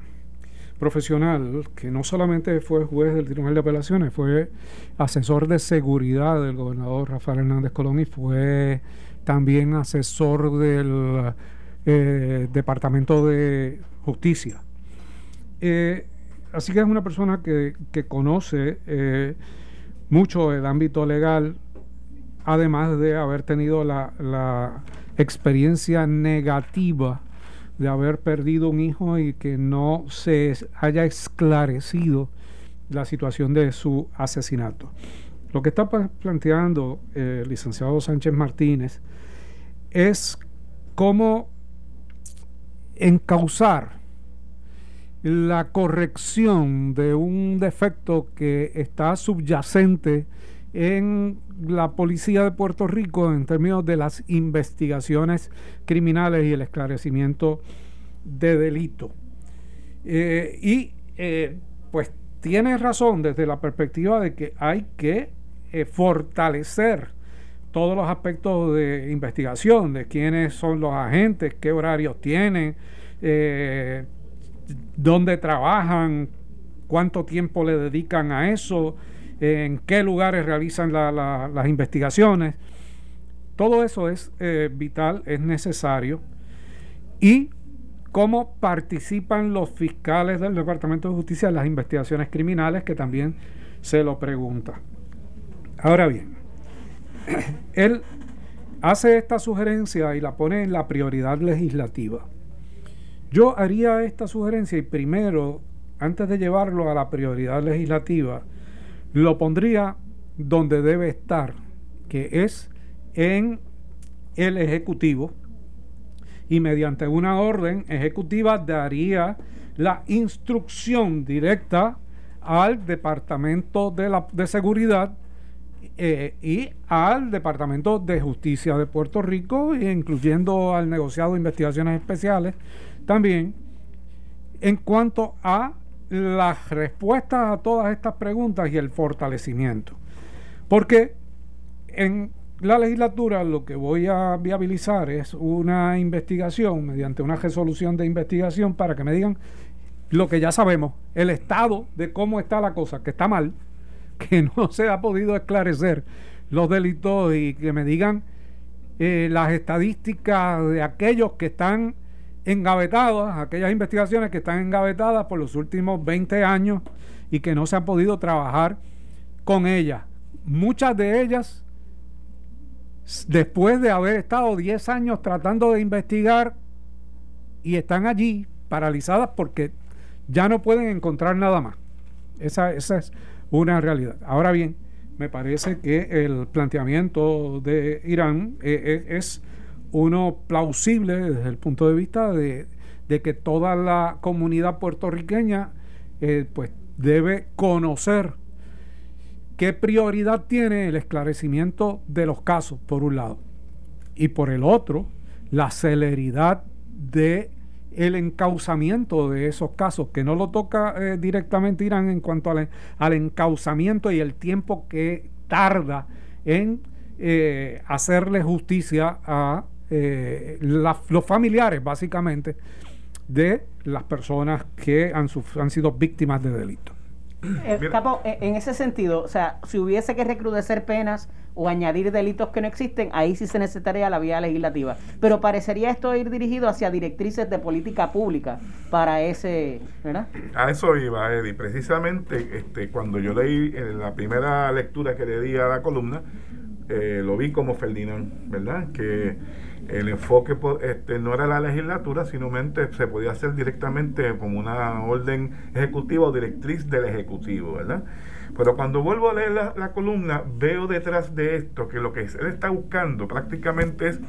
profesional 0.80 1.64
que 1.76 1.92
no 1.92 2.04
solamente 2.04 2.60
fue 2.62 2.86
juez 2.86 3.14
del 3.14 3.26
Tribunal 3.26 3.54
de 3.54 3.60
Apelaciones, 3.60 4.14
fue 4.14 4.52
asesor 4.98 5.48
de 5.48 5.60
seguridad 5.60 6.42
del 6.42 6.56
gobernador 6.56 7.10
Rafael 7.10 7.40
Hernández 7.40 7.72
Colón 7.72 8.00
y 8.00 8.06
fue 8.06 8.82
también 9.24 9.74
asesor 9.74 10.58
del 10.58 11.34
eh, 11.86 12.48
Departamento 12.52 13.26
de 13.26 13.80
justicia. 14.04 14.62
Eh, 15.62 16.06
así 16.52 16.74
que 16.74 16.80
es 16.80 16.86
una 16.86 17.04
persona 17.04 17.42
que, 17.42 17.74
conoce 18.08 18.80
eh, 18.86 19.36
mucho 20.10 20.54
el 20.54 20.66
ámbito 20.66 21.06
legal, 21.06 21.56
además 22.46 23.00
de 23.00 23.16
haber 23.16 23.44
tenido 23.44 23.84
la, 23.84 24.84
experiencia 25.16 26.08
negativa 26.08 27.22
de 27.84 27.90
haber 27.90 28.20
perdido 28.20 28.70
un 28.70 28.80
hijo 28.80 29.20
y 29.20 29.34
que 29.34 29.58
no 29.58 30.06
se 30.10 30.54
haya 30.80 31.06
esclarecido 31.06 32.30
la 32.90 33.06
situación 33.06 33.54
de 33.54 33.72
su 33.72 34.08
asesinato. 34.16 34.92
Lo 35.52 35.62
que 35.62 35.70
está 35.70 35.88
planteando 35.88 37.00
el 37.14 37.48
licenciado 37.48 38.02
Sánchez 38.02 38.34
Martínez 38.34 39.02
es 39.92 40.40
cómo 40.96 41.50
encauzar 42.96 44.00
la 45.22 45.72
corrección 45.72 46.94
de 46.94 47.14
un 47.14 47.60
defecto 47.60 48.30
que 48.36 48.72
está 48.76 49.16
subyacente 49.16 50.26
en 50.74 51.40
la 51.62 51.92
policía 51.92 52.44
de 52.44 52.52
Puerto 52.52 52.88
Rico 52.88 53.32
en 53.32 53.46
términos 53.46 53.86
de 53.86 53.98
las 53.98 54.24
investigaciones 54.28 55.52
criminales 55.86 56.46
y 56.46 56.54
el 56.54 56.62
esclarecimiento 56.62 57.62
de 58.24 58.58
delito. 58.58 59.12
Eh, 60.06 60.60
y 60.62 60.92
eh, 61.18 61.58
pues 61.92 62.12
tiene 62.42 62.78
razón 62.78 63.22
desde 63.22 63.46
la 63.46 63.62
perspectiva 63.62 64.20
de 64.20 64.34
que 64.34 64.54
hay 64.58 64.86
que 64.98 65.30
eh, 65.72 65.86
fortalecer 65.86 67.10
todos 67.72 67.96
los 67.96 68.08
aspectos 68.08 68.76
de 68.76 69.12
investigación, 69.12 69.94
de 69.94 70.08
quiénes 70.08 70.54
son 70.54 70.80
los 70.80 70.94
agentes, 70.94 71.56
qué 71.60 71.72
horarios 71.72 72.22
tienen, 72.22 72.76
eh, 73.22 74.06
dónde 74.96 75.38
trabajan, 75.38 76.30
cuánto 76.88 77.26
tiempo 77.26 77.64
le 77.64 77.78
dedican 77.78 78.32
a 78.32 78.52
eso, 78.52 78.96
en 79.40 79.80
qué 79.80 80.04
lugares 80.04 80.46
realizan 80.46 80.92
las 80.92 81.68
investigaciones. 81.68 82.56
Todo 83.56 83.84
eso 83.84 84.10
es 84.10 84.32
eh, 84.40 84.70
vital, 84.72 85.24
es 85.26 85.40
necesario. 85.40 86.22
Y 87.20 87.50
cómo 88.12 88.56
participan 88.60 89.54
los 89.54 89.72
fiscales 89.72 90.40
del 90.40 90.56
Departamento 90.56 91.10
de 91.10 91.16
Justicia 91.16 91.50
en 91.50 91.56
las 91.56 91.66
investigaciones 91.66 92.30
criminales, 92.30 92.84
que 92.84 92.96
también 92.96 93.36
se 93.82 94.04
lo 94.04 94.20
pregunta. 94.20 94.80
Ahora 95.78 96.08
bien, 96.08 96.36
él 97.74 98.02
hace 98.82 99.18
esta 99.18 99.40
sugerencia 99.40 100.16
y 100.16 100.22
la 100.22 100.38
pone 100.38 100.64
en 100.64 100.72
la 100.72 100.88
prioridad 100.88 101.40
legislativa. 101.40 102.26
Yo 103.32 103.58
haría 103.58 104.04
esta 104.04 104.28
sugerencia 104.28 104.78
y 104.78 104.84
primero, 104.84 105.62
antes 106.00 106.30
de 106.30 106.38
llevarlo 106.38 106.92
a 106.92 106.94
la 106.94 107.10
prioridad 107.10 107.64
legislativa, 107.64 108.44
lo 109.14 109.38
pondría 109.38 109.96
donde 110.38 110.82
debe 110.82 111.08
estar, 111.08 111.54
que 112.10 112.30
es 112.44 112.70
en 113.14 113.60
el 114.36 114.58
Ejecutivo, 114.58 115.32
y 116.50 116.60
mediante 116.60 117.08
una 117.08 117.40
orden 117.40 117.86
ejecutiva 117.88 118.58
daría 118.58 119.38
la 119.78 120.04
instrucción 120.08 121.26
directa 121.26 121.98
al 122.42 122.86
Departamento 122.86 123.92
de, 123.92 124.10
la, 124.10 124.28
de 124.32 124.48
Seguridad 124.48 125.14
eh, 125.98 126.36
y 126.42 126.70
al 126.88 127.32
Departamento 127.32 128.00
de 128.00 128.20
Justicia 128.20 128.78
de 128.78 128.86
Puerto 128.86 129.22
Rico, 129.22 129.76
incluyendo 129.76 130.76
al 130.76 130.90
negociado 130.90 131.34
de 131.34 131.38
investigaciones 131.38 132.00
especiales 132.00 132.56
también, 133.06 133.54
en 134.62 134.78
cuanto 134.78 135.36
a 135.44 135.74
las 136.10 136.70
respuestas 136.70 137.52
a 137.52 137.58
todas 137.58 137.92
estas 137.92 138.16
preguntas 138.16 138.72
y 138.72 138.78
el 138.78 138.90
fortalecimiento. 138.90 139.96
Porque 140.68 141.16
en 141.88 142.32
la 142.60 142.80
legislatura 142.80 143.44
lo 143.44 143.66
que 143.66 143.76
voy 143.76 144.08
a 144.08 144.38
viabilizar 144.38 145.10
es 145.10 145.34
una 145.34 146.00
investigación 146.00 146.86
mediante 146.86 147.22
una 147.22 147.36
resolución 147.36 147.98
de 147.98 148.06
investigación 148.06 148.74
para 148.74 148.96
que 148.96 149.04
me 149.04 149.12
digan 149.12 149.38
lo 150.10 150.30
que 150.30 150.40
ya 150.40 150.52
sabemos, 150.52 150.94
el 151.16 151.30
estado 151.30 151.88
de 151.96 152.14
cómo 152.14 152.40
está 152.40 152.62
la 152.62 152.74
cosa, 152.74 153.02
que 153.04 153.10
está 153.10 153.28
mal, 153.28 153.54
que 154.18 154.44
no 154.44 154.72
se 154.72 154.88
ha 154.90 155.02
podido 155.02 155.36
esclarecer 155.36 156.04
los 156.50 156.70
delitos 156.70 157.34
y 157.36 157.56
que 157.56 157.74
me 157.74 157.84
digan 157.84 158.24
eh, 159.00 159.28
las 159.32 159.52
estadísticas 159.52 160.70
de 160.70 160.84
aquellos 160.84 161.34
que 161.34 161.48
están 161.48 161.96
engavetados, 162.46 163.32
aquellas 163.36 163.72
investigaciones 163.72 164.30
que 164.30 164.40
están 164.40 164.60
engavetadas 164.60 165.26
por 165.26 165.40
los 165.40 165.56
últimos 165.56 166.04
20 166.04 166.44
años 166.44 166.82
y 167.32 167.40
que 167.40 167.56
no 167.56 167.66
se 167.66 167.76
han 167.76 167.86
podido 167.86 168.20
trabajar 168.20 168.78
con 169.44 169.66
ellas. 169.66 170.04
Muchas 170.46 170.96
de 170.98 171.22
ellas, 171.22 171.64
después 173.28 173.82
de 173.82 173.92
haber 173.92 174.18
estado 174.18 174.56
10 174.56 174.90
años 174.90 175.22
tratando 175.22 175.72
de 175.72 175.82
investigar 175.82 176.56
y 177.64 177.76
están 177.76 178.06
allí 178.06 178.46
paralizadas 178.68 179.30
porque 179.36 179.72
ya 180.28 180.50
no 180.50 180.62
pueden 180.62 180.88
encontrar 180.90 181.36
nada 181.36 181.62
más. 181.62 181.76
Esa, 182.40 182.74
esa 182.74 182.98
es 182.98 183.12
una 183.52 183.80
realidad. 183.80 184.18
Ahora 184.26 184.52
bien, 184.52 184.76
me 185.18 185.30
parece 185.30 185.80
que 185.80 186.26
el 186.26 186.48
planteamiento 186.48 187.62
de 187.62 188.02
Irán 188.04 188.58
eh, 188.62 189.06
eh, 189.08 189.18
es 189.18 189.42
uno 189.94 190.40
plausible 190.48 191.16
desde 191.16 191.48
el 191.48 191.58
punto 191.58 191.88
de 191.88 191.94
vista 191.94 192.34
de, 192.34 192.68
que 193.08 193.34
toda 193.34 193.76
la 193.76 194.18
comunidad 194.22 194.80
puertorriqueña 194.80 195.70
eh, 196.20 196.46
pues 196.52 196.72
debe 196.98 197.46
conocer 197.56 198.34
qué 199.56 199.72
prioridad 199.72 200.46
tiene 200.48 200.88
el 200.88 200.96
esclarecimiento 200.96 202.02
de 202.08 202.26
los 202.26 202.42
casos, 202.42 202.80
por 202.80 203.04
un 203.04 203.18
lado, 203.18 203.38
y 204.16 204.30
por 204.30 204.50
el 204.50 204.64
otro, 204.64 205.10
la 205.52 205.70
celeridad 205.70 206.64
de 206.92 207.52
el 207.92 208.16
encauzamiento 208.16 209.30
de 209.30 209.48
esos 209.48 209.72
casos, 209.72 210.08
que 210.10 210.24
no 210.24 210.34
lo 210.34 210.50
toca 210.50 210.96
eh, 210.98 211.18
directamente 211.20 211.86
Irán 211.86 212.10
en 212.10 212.20
cuanto 212.20 212.50
al, 212.50 212.70
al, 212.98 213.14
encauzamiento 213.14 214.12
y 214.12 214.20
el 214.20 214.34
tiempo 214.34 214.88
que 214.90 215.30
tarda 215.48 216.08
en 216.46 216.82
eh, 217.20 217.84
hacerle 217.86 218.42
justicia 218.42 219.20
a 219.24 219.66
eh, 219.90 220.58
los 220.62 221.26
familiares 221.26 221.84
básicamente 221.84 222.56
de 223.28 223.66
las 223.84 224.04
personas 224.04 224.66
que 224.76 225.14
han, 225.14 225.28
han 225.60 225.70
sido 225.70 225.92
víctimas 225.92 226.44
de 226.44 226.52
delito. 226.52 226.94
Eh, 227.66 227.80
eh, 228.24 228.38
en 228.42 228.56
ese 228.56 228.74
sentido, 228.74 229.22
o 229.22 229.28
sea, 229.28 229.60
si 229.68 229.78
hubiese 229.78 230.16
que 230.16 230.24
recrudecer 230.24 230.86
penas 230.86 231.30
o 231.56 231.68
añadir 231.68 232.12
delitos 232.12 232.50
que 232.50 232.62
no 232.62 232.68
existen, 232.68 233.10
ahí 233.12 233.36
sí 233.36 233.48
se 233.48 233.60
necesitaría 233.60 234.10
la 234.10 234.20
vía 234.20 234.40
legislativa. 234.42 234.98
Pero 235.20 235.42
parecería 235.42 235.90
esto 235.90 236.16
ir 236.16 236.30
dirigido 236.30 236.68
hacia 236.68 236.90
directrices 236.90 237.50
de 237.50 237.60
política 237.60 238.12
pública 238.12 238.60
para 238.90 239.22
ese, 239.22 239.82
¿verdad? 240.04 240.28
A 240.56 240.72
eso 240.72 240.96
iba, 240.96 241.34
Eddie. 241.34 241.54
Precisamente 241.54 242.58
este, 242.58 242.90
cuando 242.90 243.20
yo 243.20 243.34
leí 243.34 243.74
en 243.76 244.00
la 244.00 244.16
primera 244.16 244.72
lectura 244.72 245.16
que 245.16 245.26
le 245.26 245.42
di 245.42 245.58
a 245.58 245.68
la 245.68 245.82
columna, 245.82 246.24
eh, 246.90 247.22
lo 247.24 247.38
vi 247.38 247.52
como 247.52 247.76
Ferdinand, 247.76 248.50
¿verdad? 248.50 248.92
Que 248.94 249.38
el 249.90 250.10
enfoque 250.10 250.56
este, 250.82 251.20
no 251.20 251.34
era 251.34 251.48
la 251.48 251.60
legislatura, 251.60 252.26
sino 252.26 252.52
se 252.92 253.08
podía 253.08 253.32
hacer 253.32 253.56
directamente 253.56 254.38
como 254.38 254.60
una 254.60 255.04
orden 255.04 255.52
ejecutiva 255.74 256.28
o 256.28 256.32
directriz 256.32 256.90
del 256.90 257.06
ejecutivo, 257.06 257.74
¿verdad? 257.74 258.04
Pero 258.56 258.76
cuando 258.76 259.02
vuelvo 259.02 259.32
a 259.32 259.34
leer 259.34 259.52
la, 259.52 259.92
columna, 259.94 260.44
veo 260.58 260.88
detrás 260.88 261.36
de 261.36 261.56
esto 261.56 261.88
que 261.88 262.00
lo 262.00 262.14
que 262.14 262.22
él 262.22 262.48
está 262.48 262.70
buscando 262.70 263.28
prácticamente 263.28 264.10
es 264.10 264.20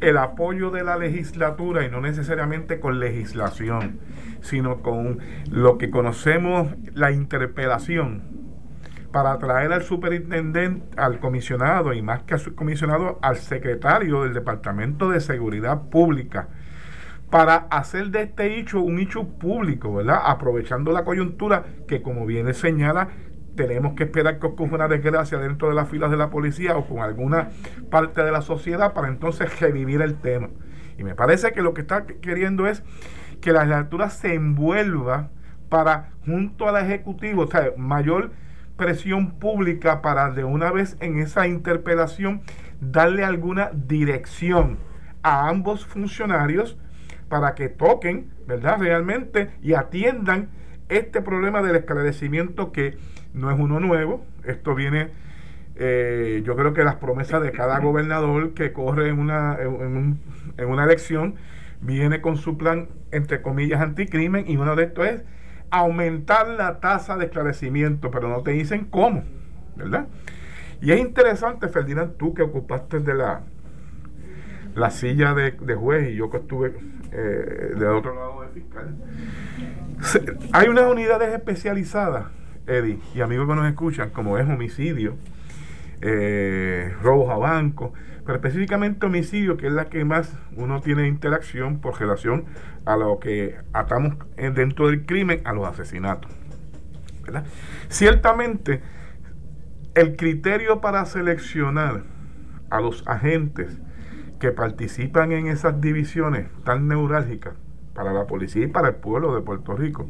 el 0.00 0.16
apoyo 0.16 0.70
de 0.70 0.84
la 0.84 0.96
legislatura 0.96 1.84
y 1.84 1.90
no 1.90 2.00
necesariamente 2.00 2.78
con 2.78 3.00
legislación, 3.00 3.98
sino 4.42 4.80
con 4.82 5.18
lo 5.50 5.76
que 5.76 5.90
conocemos 5.90 6.68
la 6.94 7.10
interpelación 7.10 8.37
para 9.12 9.38
traer 9.38 9.72
al 9.72 9.82
superintendente, 9.82 10.86
al 10.96 11.18
comisionado 11.20 11.92
y 11.92 12.02
más 12.02 12.22
que 12.24 12.34
al 12.34 12.54
comisionado, 12.54 13.18
al 13.22 13.36
secretario 13.36 14.22
del 14.22 14.34
Departamento 14.34 15.10
de 15.10 15.20
Seguridad 15.20 15.88
Pública, 15.88 16.48
para 17.30 17.56
hacer 17.70 18.10
de 18.10 18.22
este 18.22 18.58
hecho 18.58 18.80
un 18.80 18.98
hecho 18.98 19.26
público, 19.26 19.94
¿verdad? 19.94 20.20
Aprovechando 20.24 20.92
la 20.92 21.04
coyuntura 21.04 21.64
que, 21.86 22.02
como 22.02 22.26
bien 22.26 22.52
señala, 22.54 23.08
tenemos 23.54 23.94
que 23.94 24.04
esperar 24.04 24.38
que 24.38 24.46
ocurra 24.46 24.76
una 24.76 24.88
desgracia 24.88 25.38
dentro 25.38 25.68
de 25.68 25.74
las 25.74 25.88
filas 25.88 26.10
de 26.10 26.16
la 26.16 26.30
policía 26.30 26.76
o 26.76 26.86
con 26.86 27.00
alguna 27.00 27.50
parte 27.90 28.22
de 28.22 28.30
la 28.30 28.40
sociedad 28.40 28.92
para 28.92 29.08
entonces 29.08 29.60
revivir 29.60 30.00
el 30.00 30.14
tema. 30.14 30.48
Y 30.96 31.04
me 31.04 31.14
parece 31.14 31.52
que 31.52 31.62
lo 31.62 31.74
que 31.74 31.80
está 31.82 32.06
queriendo 32.06 32.66
es 32.66 32.82
que 33.40 33.52
la 33.52 33.64
legislatura 33.64 34.10
se 34.10 34.34
envuelva 34.34 35.30
para, 35.68 36.10
junto 36.24 36.68
al 36.68 36.82
Ejecutivo, 36.84 37.42
o 37.42 37.46
sea, 37.46 37.72
mayor 37.76 38.30
presión 38.78 39.32
pública 39.32 40.00
para 40.00 40.30
de 40.30 40.44
una 40.44 40.72
vez 40.72 40.96
en 41.00 41.18
esa 41.18 41.46
interpelación 41.46 42.40
darle 42.80 43.24
alguna 43.24 43.70
dirección 43.74 44.78
a 45.22 45.48
ambos 45.48 45.84
funcionarios 45.84 46.78
para 47.28 47.54
que 47.54 47.68
toquen, 47.68 48.30
¿verdad? 48.46 48.78
Realmente 48.78 49.50
y 49.62 49.74
atiendan 49.74 50.48
este 50.88 51.20
problema 51.20 51.60
del 51.60 51.76
esclarecimiento 51.76 52.72
que 52.72 52.96
no 53.34 53.50
es 53.50 53.58
uno 53.58 53.80
nuevo, 53.80 54.24
esto 54.44 54.74
viene, 54.74 55.10
eh, 55.76 56.42
yo 56.46 56.56
creo 56.56 56.72
que 56.72 56.84
las 56.84 56.96
promesas 56.96 57.42
de 57.42 57.52
cada 57.52 57.80
gobernador 57.80 58.54
que 58.54 58.72
corre 58.72 59.08
en 59.08 59.18
una, 59.18 59.58
en, 59.60 60.18
en 60.56 60.68
una 60.68 60.84
elección 60.84 61.34
viene 61.80 62.20
con 62.20 62.36
su 62.36 62.56
plan, 62.56 62.88
entre 63.10 63.42
comillas, 63.42 63.80
anticrimen 63.80 64.48
y 64.48 64.56
uno 64.56 64.76
de 64.76 64.84
estos 64.84 65.06
es 65.06 65.22
aumentar 65.70 66.48
la 66.48 66.80
tasa 66.80 67.16
de 67.16 67.26
esclarecimiento, 67.26 68.10
pero 68.10 68.28
no 68.28 68.42
te 68.42 68.52
dicen 68.52 68.84
cómo, 68.84 69.24
¿verdad? 69.76 70.06
Y 70.80 70.92
es 70.92 71.00
interesante, 71.00 71.68
Ferdinand, 71.68 72.16
tú 72.16 72.34
que 72.34 72.42
ocupaste 72.42 73.00
de 73.00 73.14
la, 73.14 73.42
la 74.74 74.90
silla 74.90 75.34
de, 75.34 75.74
juez 75.74 76.10
y 76.10 76.14
yo 76.14 76.30
que 76.30 76.38
estuve 76.38 76.74
eh, 77.12 77.74
del 77.74 77.88
otro 77.88 78.14
lado 78.14 78.42
de 78.42 78.48
fiscal. 78.48 78.94
hay 80.52 80.68
unas 80.68 80.90
unidades 80.90 81.34
especializadas, 81.34 82.26
Eddie, 82.66 82.98
y 83.14 83.20
amigos 83.20 83.48
que 83.48 83.54
nos 83.54 83.66
escuchan, 83.66 84.10
como 84.10 84.38
es 84.38 84.48
homicidio, 84.48 85.16
eh, 86.00 86.94
robos 87.02 87.30
a 87.30 87.36
banco, 87.36 87.92
pero 88.28 88.36
específicamente 88.36 89.06
homicidio, 89.06 89.56
que 89.56 89.68
es 89.68 89.72
la 89.72 89.86
que 89.86 90.04
más 90.04 90.36
uno 90.54 90.82
tiene 90.82 91.08
interacción 91.08 91.80
por 91.80 91.98
relación 91.98 92.44
a 92.84 92.94
lo 92.94 93.18
que 93.20 93.56
atamos 93.72 94.18
dentro 94.36 94.88
del 94.88 95.06
crimen 95.06 95.40
a 95.44 95.54
los 95.54 95.66
asesinatos. 95.66 96.30
Ciertamente, 97.88 98.82
el 99.94 100.14
criterio 100.16 100.82
para 100.82 101.06
seleccionar 101.06 102.02
a 102.68 102.82
los 102.82 103.02
agentes 103.08 103.78
que 104.38 104.52
participan 104.52 105.32
en 105.32 105.46
esas 105.46 105.80
divisiones 105.80 106.48
tan 106.66 106.86
neurálgicas 106.86 107.54
para 107.94 108.12
la 108.12 108.26
policía 108.26 108.64
y 108.64 108.66
para 108.68 108.88
el 108.88 108.96
pueblo 108.96 109.34
de 109.34 109.40
Puerto 109.40 109.74
Rico, 109.74 110.06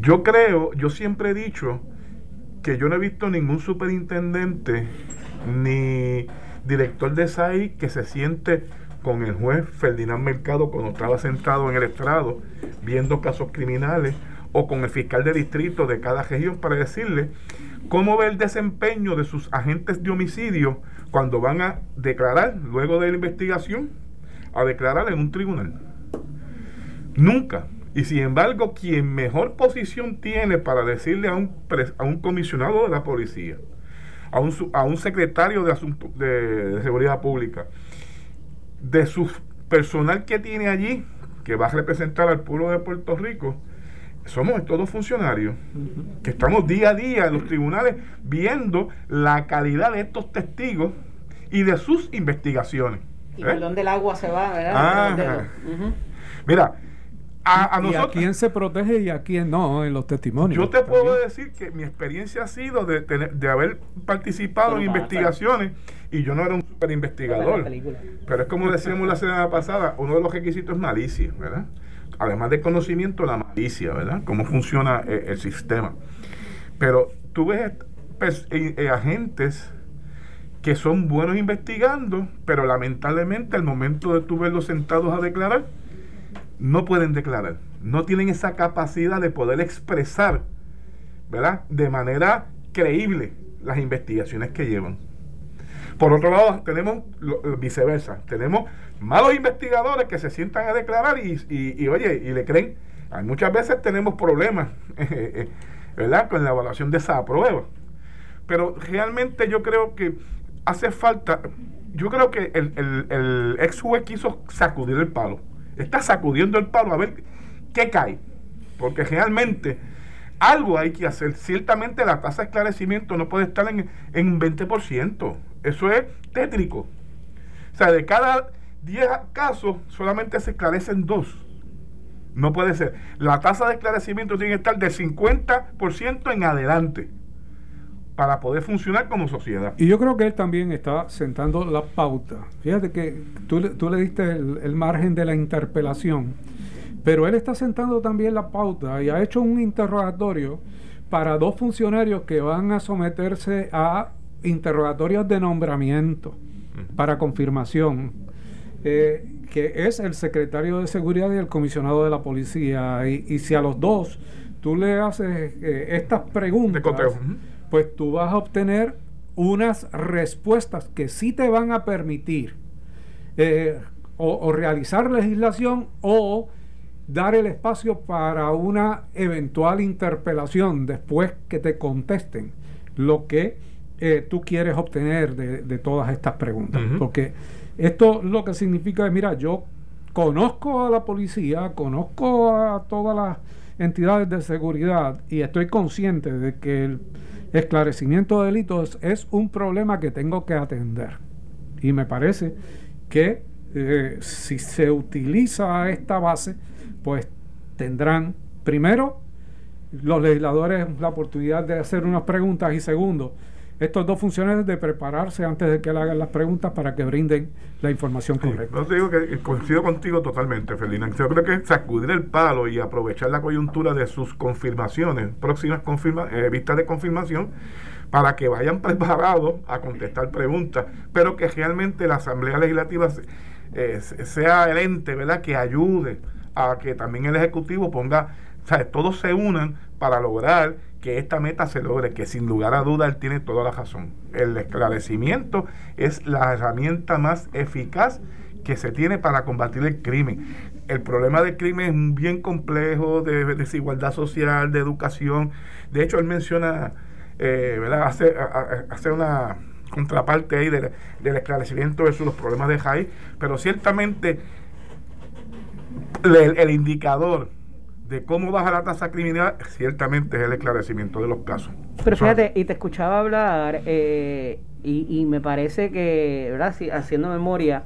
yo 0.00 0.24
creo, 0.24 0.72
yo 0.72 0.90
siempre 0.90 1.30
he 1.30 1.34
dicho 1.34 1.80
que 2.60 2.76
yo 2.76 2.88
no 2.88 2.96
he 2.96 2.98
visto 2.98 3.30
ningún 3.30 3.60
superintendente 3.60 4.88
ni 5.46 6.26
director 6.64 7.14
de 7.14 7.28
SAI 7.28 7.70
que 7.70 7.88
se 7.88 8.04
siente 8.04 8.64
con 9.02 9.24
el 9.24 9.32
juez 9.32 9.68
Ferdinand 9.68 10.22
Mercado 10.22 10.70
cuando 10.70 10.90
estaba 10.90 11.18
sentado 11.18 11.68
en 11.70 11.76
el 11.76 11.82
estrado 11.82 12.40
viendo 12.82 13.20
casos 13.20 13.50
criminales 13.52 14.14
o 14.52 14.66
con 14.66 14.84
el 14.84 14.90
fiscal 14.90 15.24
de 15.24 15.32
distrito 15.32 15.86
de 15.86 16.00
cada 16.00 16.22
región 16.22 16.58
para 16.58 16.76
decirle 16.76 17.30
cómo 17.88 18.16
ve 18.16 18.28
el 18.28 18.38
desempeño 18.38 19.16
de 19.16 19.24
sus 19.24 19.48
agentes 19.52 20.02
de 20.02 20.10
homicidio 20.10 20.80
cuando 21.10 21.40
van 21.40 21.60
a 21.60 21.80
declarar, 21.96 22.56
luego 22.56 23.00
de 23.00 23.08
la 23.08 23.16
investigación, 23.16 23.90
a 24.54 24.64
declarar 24.64 25.12
en 25.12 25.18
un 25.18 25.30
tribunal. 25.30 25.80
Nunca. 27.16 27.66
Y 27.94 28.04
sin 28.04 28.20
embargo, 28.20 28.72
quien 28.72 29.14
mejor 29.14 29.54
posición 29.54 30.20
tiene 30.20 30.56
para 30.56 30.84
decirle 30.84 31.28
a 31.28 31.34
un, 31.34 31.52
a 31.98 32.04
un 32.04 32.20
comisionado 32.20 32.84
de 32.84 32.88
la 32.88 33.04
policía, 33.04 33.58
a 34.32 34.40
un, 34.40 34.70
a 34.72 34.82
un 34.82 34.96
secretario 34.96 35.62
de, 35.62 35.72
asunto, 35.72 36.10
de, 36.16 36.80
Seguridad 36.82 37.20
Pública, 37.20 37.66
de 38.80 39.06
su 39.06 39.30
personal 39.68 40.24
que 40.24 40.38
tiene 40.38 40.68
allí, 40.68 41.04
que 41.44 41.54
va 41.54 41.66
a 41.66 41.70
representar 41.70 42.28
al 42.28 42.40
pueblo 42.40 42.70
de 42.70 42.78
Puerto 42.78 43.14
Rico, 43.14 43.56
somos 44.24 44.64
todos 44.64 44.88
funcionarios 44.88 45.54
que 46.22 46.30
estamos 46.30 46.66
día 46.66 46.90
a 46.90 46.94
día 46.94 47.26
en 47.26 47.34
los 47.34 47.46
tribunales 47.46 47.96
viendo 48.22 48.88
la 49.08 49.46
calidad 49.46 49.92
de 49.92 50.00
estos 50.00 50.32
testigos 50.32 50.92
y 51.50 51.64
de 51.64 51.76
sus 51.76 52.08
investigaciones. 52.12 53.00
Y 53.36 53.42
por 53.42 53.54
¿Eh? 53.54 53.60
dónde 53.60 53.80
el 53.80 53.88
agua 53.88 54.14
se 54.14 54.30
va, 54.30 54.52
¿verdad? 54.52 55.46
Mira, 56.46 56.74
a, 57.44 57.80
¿Y 57.82 57.94
a 57.94 58.08
quién 58.08 58.34
se 58.34 58.50
protege 58.50 59.00
y 59.00 59.10
a 59.10 59.22
quién 59.22 59.50
no 59.50 59.84
en 59.84 59.92
los 59.92 60.06
testimonios? 60.06 60.56
Yo 60.56 60.70
te 60.70 60.82
puedo 60.84 61.14
decir 61.14 61.52
que 61.52 61.70
mi 61.70 61.82
experiencia 61.82 62.44
ha 62.44 62.46
sido 62.46 62.84
de, 62.84 63.00
de 63.00 63.48
haber 63.48 63.78
participado 64.04 64.76
en 64.76 64.84
investigaciones 64.84 65.72
y 66.12 66.22
yo 66.22 66.34
no 66.34 66.44
era 66.44 66.54
un 66.54 66.62
super 66.62 66.90
investigador. 66.90 67.64
Pero 68.26 68.42
es 68.42 68.48
como 68.48 68.70
decíamos 68.70 69.08
la 69.08 69.16
semana 69.16 69.48
pasada, 69.50 69.94
uno 69.98 70.14
de 70.14 70.20
los 70.20 70.32
requisitos 70.32 70.74
es 70.74 70.80
malicia, 70.80 71.32
¿verdad? 71.38 71.66
Además 72.18 72.50
de 72.50 72.60
conocimiento, 72.60 73.24
la 73.24 73.38
malicia, 73.38 73.94
¿verdad? 73.94 74.22
Cómo 74.24 74.44
funciona 74.44 75.02
eh, 75.08 75.24
el, 75.28 75.38
sistema. 75.38 75.94
Pero 76.78 77.10
tú 77.32 77.46
ves 77.46 77.72
eh, 78.50 78.74
eh, 78.76 78.88
agentes 78.90 79.72
que 80.60 80.76
son 80.76 81.08
buenos 81.08 81.36
investigando, 81.36 82.28
pero 82.44 82.66
lamentablemente 82.66 83.56
al 83.56 83.64
momento 83.64 84.14
de 84.14 84.20
tú 84.20 84.38
verlos 84.38 84.66
sentados 84.66 85.12
a 85.14 85.20
declarar, 85.20 85.64
no 86.62 86.84
pueden 86.84 87.12
declarar, 87.12 87.56
no 87.82 88.04
tienen 88.04 88.28
esa 88.28 88.54
capacidad 88.54 89.20
de 89.20 89.30
poder 89.30 89.60
expresar, 89.60 90.42
¿verdad? 91.28 91.64
De 91.70 91.90
manera 91.90 92.46
creíble 92.72 93.32
las 93.64 93.78
investigaciones 93.78 94.50
que 94.50 94.66
llevan. 94.66 94.96
Por 95.98 96.12
otro 96.12 96.30
lado, 96.30 96.62
tenemos 96.64 97.02
viceversa, 97.58 98.20
tenemos 98.28 98.70
malos 99.00 99.34
investigadores 99.34 100.06
que 100.06 100.20
se 100.20 100.30
sientan 100.30 100.68
a 100.68 100.72
declarar 100.72 101.18
y, 101.18 101.88
oye, 101.88 102.22
y 102.24 102.32
le 102.32 102.44
creen. 102.44 102.76
Hay 103.10 103.24
muchas 103.24 103.52
veces 103.52 103.82
tenemos 103.82 104.14
problemas, 104.14 104.68
¿verdad? 105.96 106.28
Con 106.28 106.44
la 106.44 106.50
evaluación 106.50 106.92
de 106.92 106.98
esa 106.98 107.24
prueba. 107.24 107.64
Pero 108.46 108.76
realmente 108.76 109.48
yo 109.48 109.64
creo 109.64 109.96
que 109.96 110.14
hace 110.64 110.92
falta, 110.92 111.40
yo 111.92 112.08
creo 112.08 112.30
que 112.30 112.52
el, 112.54 112.72
el, 112.76 113.06
el 113.10 113.56
ex 113.58 113.80
juez 113.80 114.04
quiso 114.04 114.44
sacudir 114.48 114.96
el 114.98 115.08
palo 115.08 115.40
está 115.76 116.00
sacudiendo 116.00 116.58
el 116.58 116.66
palo 116.66 116.92
a 116.92 116.96
ver 116.96 117.22
qué 117.72 117.90
cae. 117.90 118.18
Porque 118.78 119.04
realmente 119.04 119.78
algo 120.38 120.78
hay 120.78 120.92
que 120.92 121.06
hacer. 121.06 121.34
Ciertamente 121.34 122.04
la 122.04 122.20
tasa 122.20 122.42
de 122.42 122.46
esclarecimiento 122.46 123.16
no 123.16 123.28
puede 123.28 123.46
estar 123.46 123.68
en, 123.68 123.88
en 124.12 124.40
20%. 124.40 125.36
Eso 125.62 125.90
es 125.90 126.04
tétrico. 126.32 126.86
O 127.72 127.76
sea, 127.76 127.92
de 127.92 128.04
cada 128.04 128.50
10 128.82 129.08
casos 129.32 129.76
solamente 129.88 130.40
se 130.40 130.50
esclarecen 130.52 131.06
dos. 131.06 131.38
No 132.34 132.52
puede 132.52 132.74
ser. 132.74 132.94
La 133.18 133.40
tasa 133.40 133.68
de 133.68 133.74
esclarecimiento 133.74 134.36
tiene 134.36 134.52
que 134.52 134.56
estar 134.56 134.78
del 134.78 134.90
50% 134.90 136.32
en 136.32 136.44
adelante. 136.44 137.10
Para 138.16 138.40
poder 138.40 138.62
funcionar 138.62 139.08
como 139.08 139.26
sociedad. 139.28 139.74
Y 139.78 139.86
yo 139.86 139.98
creo 139.98 140.16
que 140.16 140.26
él 140.26 140.34
también 140.34 140.72
está 140.72 141.08
sentando 141.08 141.64
la 141.64 141.82
pauta. 141.82 142.36
Fíjate 142.60 142.90
que 142.90 143.22
tú, 143.46 143.60
tú 143.70 143.88
le 143.88 144.00
diste 144.00 144.22
el, 144.22 144.74
margen 144.74 145.14
de 145.14 145.24
la 145.24 145.34
interpelación, 145.34 146.34
pero 147.04 147.26
él 147.26 147.34
está 147.34 147.54
sentando 147.54 148.00
también 148.00 148.34
la 148.34 148.48
pauta 148.50 149.02
y 149.02 149.08
ha 149.08 149.22
hecho 149.22 149.40
un 149.40 149.60
interrogatorio 149.60 150.60
para 151.08 151.38
dos 151.38 151.56
funcionarios 151.56 152.22
que 152.22 152.40
van 152.40 152.72
a 152.72 152.80
someterse 152.80 153.68
a 153.72 154.12
interrogatorios 154.42 155.26
de 155.28 155.40
nombramiento 155.40 156.34
para 156.96 157.18
confirmación, 157.18 158.12
eh, 158.84 159.26
que 159.50 159.86
es 159.86 160.00
el 160.00 160.14
secretario 160.14 160.80
de 160.80 160.86
Seguridad 160.86 161.32
y 161.32 161.36
el 161.36 161.48
comisionado 161.48 162.04
de 162.04 162.10
la 162.10 162.22
policía. 162.22 163.06
Y, 163.06 163.38
si 163.38 163.54
a 163.54 163.60
los 163.60 163.78
dos 163.78 164.18
tú 164.60 164.76
le 164.76 165.00
haces 165.00 165.54
eh, 165.60 165.96
estas 165.96 166.20
preguntas, 166.30 166.82
pues 167.72 167.96
tú 167.96 168.12
vas 168.12 168.30
a 168.30 168.36
obtener 168.36 168.96
unas 169.34 169.90
respuestas 169.92 170.90
que 170.94 171.08
sí 171.08 171.32
te 171.32 171.48
van 171.48 171.72
a 171.72 171.86
permitir 171.86 172.54
eh, 173.38 173.80
o, 174.18 174.52
realizar 174.52 175.10
legislación 175.10 175.86
o 176.02 176.50
dar 177.08 177.34
el 177.34 177.46
espacio 177.46 178.00
para 178.00 178.50
una 178.50 179.04
eventual 179.14 179.80
interpelación 179.80 180.84
después 180.84 181.32
que 181.48 181.60
te 181.60 181.78
contesten 181.78 182.52
lo 182.96 183.26
que 183.26 183.56
eh, 184.00 184.26
tú 184.28 184.42
quieres 184.42 184.76
obtener 184.76 185.34
de, 185.34 185.78
todas 185.78 186.12
estas 186.12 186.34
preguntas. 186.34 186.82
Porque 186.98 187.32
esto 187.78 188.22
lo 188.22 188.44
que 188.44 188.52
significa 188.52 189.06
es, 189.06 189.12
mira, 189.14 189.32
yo 189.32 189.64
conozco 190.12 190.84
a 190.84 190.90
la 190.90 191.06
policía, 191.06 191.72
conozco 191.74 192.54
a 192.54 192.84
todas 192.86 193.16
las 193.16 193.38
entidades 193.78 194.28
de 194.28 194.42
seguridad 194.42 195.22
y 195.30 195.40
estoy 195.40 195.68
consciente 195.68 196.30
de 196.30 196.56
que 196.56 196.84
el 196.84 197.00
esclarecimiento 197.52 198.40
de 198.40 198.46
delitos 198.46 198.98
es 199.02 199.26
un 199.30 199.48
problema 199.48 200.00
que 200.00 200.10
tengo 200.10 200.46
que 200.46 200.54
atender. 200.54 201.18
Y 201.80 201.92
me 201.92 202.06
parece 202.06 202.54
que 203.08 203.42
eh, 203.74 204.18
si 204.20 204.58
se 204.58 204.90
utiliza 204.90 205.90
esta 205.90 206.18
base, 206.18 206.56
pues 207.02 207.28
tendrán 207.76 208.34
primero 208.64 209.20
los 209.90 210.22
legisladores 210.22 210.86
la 211.00 211.08
oportunidad 211.08 211.64
de 211.64 211.78
hacer 211.78 212.04
unas 212.04 212.22
preguntas 212.22 212.72
y 212.72 212.80
segundo, 212.80 213.34
estos 213.84 214.06
dos 214.06 214.20
funcionarios 214.20 214.64
de 214.64 214.76
prepararse 214.76 215.44
antes 215.44 215.68
de 215.68 215.80
que 215.80 215.92
le 215.92 216.00
hagan 216.00 216.18
las 216.18 216.28
preguntas 216.28 216.72
para 216.72 216.94
que 216.94 217.04
brinden 217.04 217.50
la 217.80 217.90
información 217.90 218.38
correcta. 218.38 218.76
Yo 218.76 218.84
digo 218.84 219.10
que 219.10 219.38
coincido 219.40 219.82
contigo 219.82 220.22
totalmente, 220.22 220.76
Ferdinand. 220.76 221.16
Yo 221.16 221.28
creo 221.28 221.42
que 221.42 221.66
sacudir 221.66 222.10
el 222.10 222.22
palo 222.22 222.68
y 222.68 222.78
aprovechar 222.78 223.30
la 223.30 223.40
coyuntura 223.40 223.92
de 223.92 224.06
sus 224.06 224.34
confirmaciones, 224.34 225.30
próximas 225.34 225.80
confirma, 225.82 226.28
eh, 226.30 226.48
vistas 226.48 226.76
de 226.76 226.86
confirmación, 226.86 227.50
para 228.10 228.36
que 228.36 228.46
vayan 228.46 228.80
preparados 228.82 229.54
a 229.66 229.80
contestar 229.80 230.30
preguntas, 230.30 230.86
pero 231.12 231.36
que 231.36 231.48
realmente 231.48 232.06
la 232.06 232.16
Asamblea 232.16 232.58
Legislativa 232.58 233.08
eh, 233.74 234.00
sea 234.00 234.70
el 234.70 234.78
ente 234.78 235.16
¿verdad? 235.16 235.40
que 235.40 235.56
ayude 235.56 236.20
a 236.54 236.78
que 236.80 236.94
también 236.94 237.26
el 237.26 237.34
Ejecutivo 237.34 237.90
ponga, 237.90 238.36
o 238.64 238.68
sea, 238.68 238.88
todos 238.90 239.18
se 239.18 239.34
unan 239.34 239.76
para 239.98 240.20
lograr 240.20 240.76
que 241.02 241.18
esta 241.18 241.40
meta 241.40 241.66
se 241.66 241.82
logre, 241.82 242.14
que 242.14 242.24
sin 242.24 242.46
lugar 242.46 242.74
a 242.74 242.82
duda 242.82 243.06
él 243.06 243.16
tiene 243.16 243.40
toda 243.40 243.64
la 243.64 243.72
razón. 243.72 244.14
El 244.32 244.56
esclarecimiento 244.56 245.66
es 245.98 246.24
la 246.26 246.54
herramienta 246.54 247.18
más 247.18 247.50
eficaz 247.52 248.20
que 248.64 248.76
se 248.76 248.92
tiene 248.92 249.18
para 249.18 249.44
combatir 249.44 249.84
el 249.84 250.00
crimen. 250.00 250.54
El 250.86 251.02
problema 251.02 251.42
del 251.42 251.56
crimen 251.56 252.10
es 252.10 252.14
bien 252.14 252.40
complejo, 252.40 253.20
de 253.22 253.44
desigualdad 253.56 254.12
social, 254.12 254.70
de 254.70 254.78
educación. 254.78 255.50
De 255.90 256.04
hecho, 256.04 256.18
él 256.18 256.24
menciona, 256.24 256.92
eh, 257.38 257.76
¿verdad? 257.80 258.04
Hace, 258.04 258.34
hace 258.88 259.10
una 259.10 259.56
contraparte 259.90 260.56
ahí 260.56 260.70
del, 260.70 260.92
esclarecimiento 261.36 262.04
versus 262.04 262.24
los 262.24 262.34
problemas 262.34 262.68
de 262.68 262.78
Jai, 262.78 263.08
pero 263.38 263.58
ciertamente 263.58 264.40
el 266.24 266.70
indicador 266.70 267.50
de 268.12 268.24
cómo 268.24 268.52
baja 268.52 268.70
la 268.70 268.84
tasa 268.84 269.10
criminal, 269.10 269.56
ciertamente 269.68 270.36
es 270.36 270.42
el 270.42 270.52
esclarecimiento 270.52 271.20
de 271.20 271.28
los 271.28 271.38
casos. 271.44 271.72
Pero 272.04 272.16
fíjate, 272.16 272.52
y 272.54 272.66
te 272.66 272.74
escuchaba 272.74 273.18
hablar, 273.18 273.80
eh, 273.86 274.60
y, 274.84 275.24
me 275.24 275.40
parece 275.40 275.90
que, 275.90 276.48
¿verdad? 276.50 276.74
haciendo 276.92 277.28
memoria, 277.30 277.84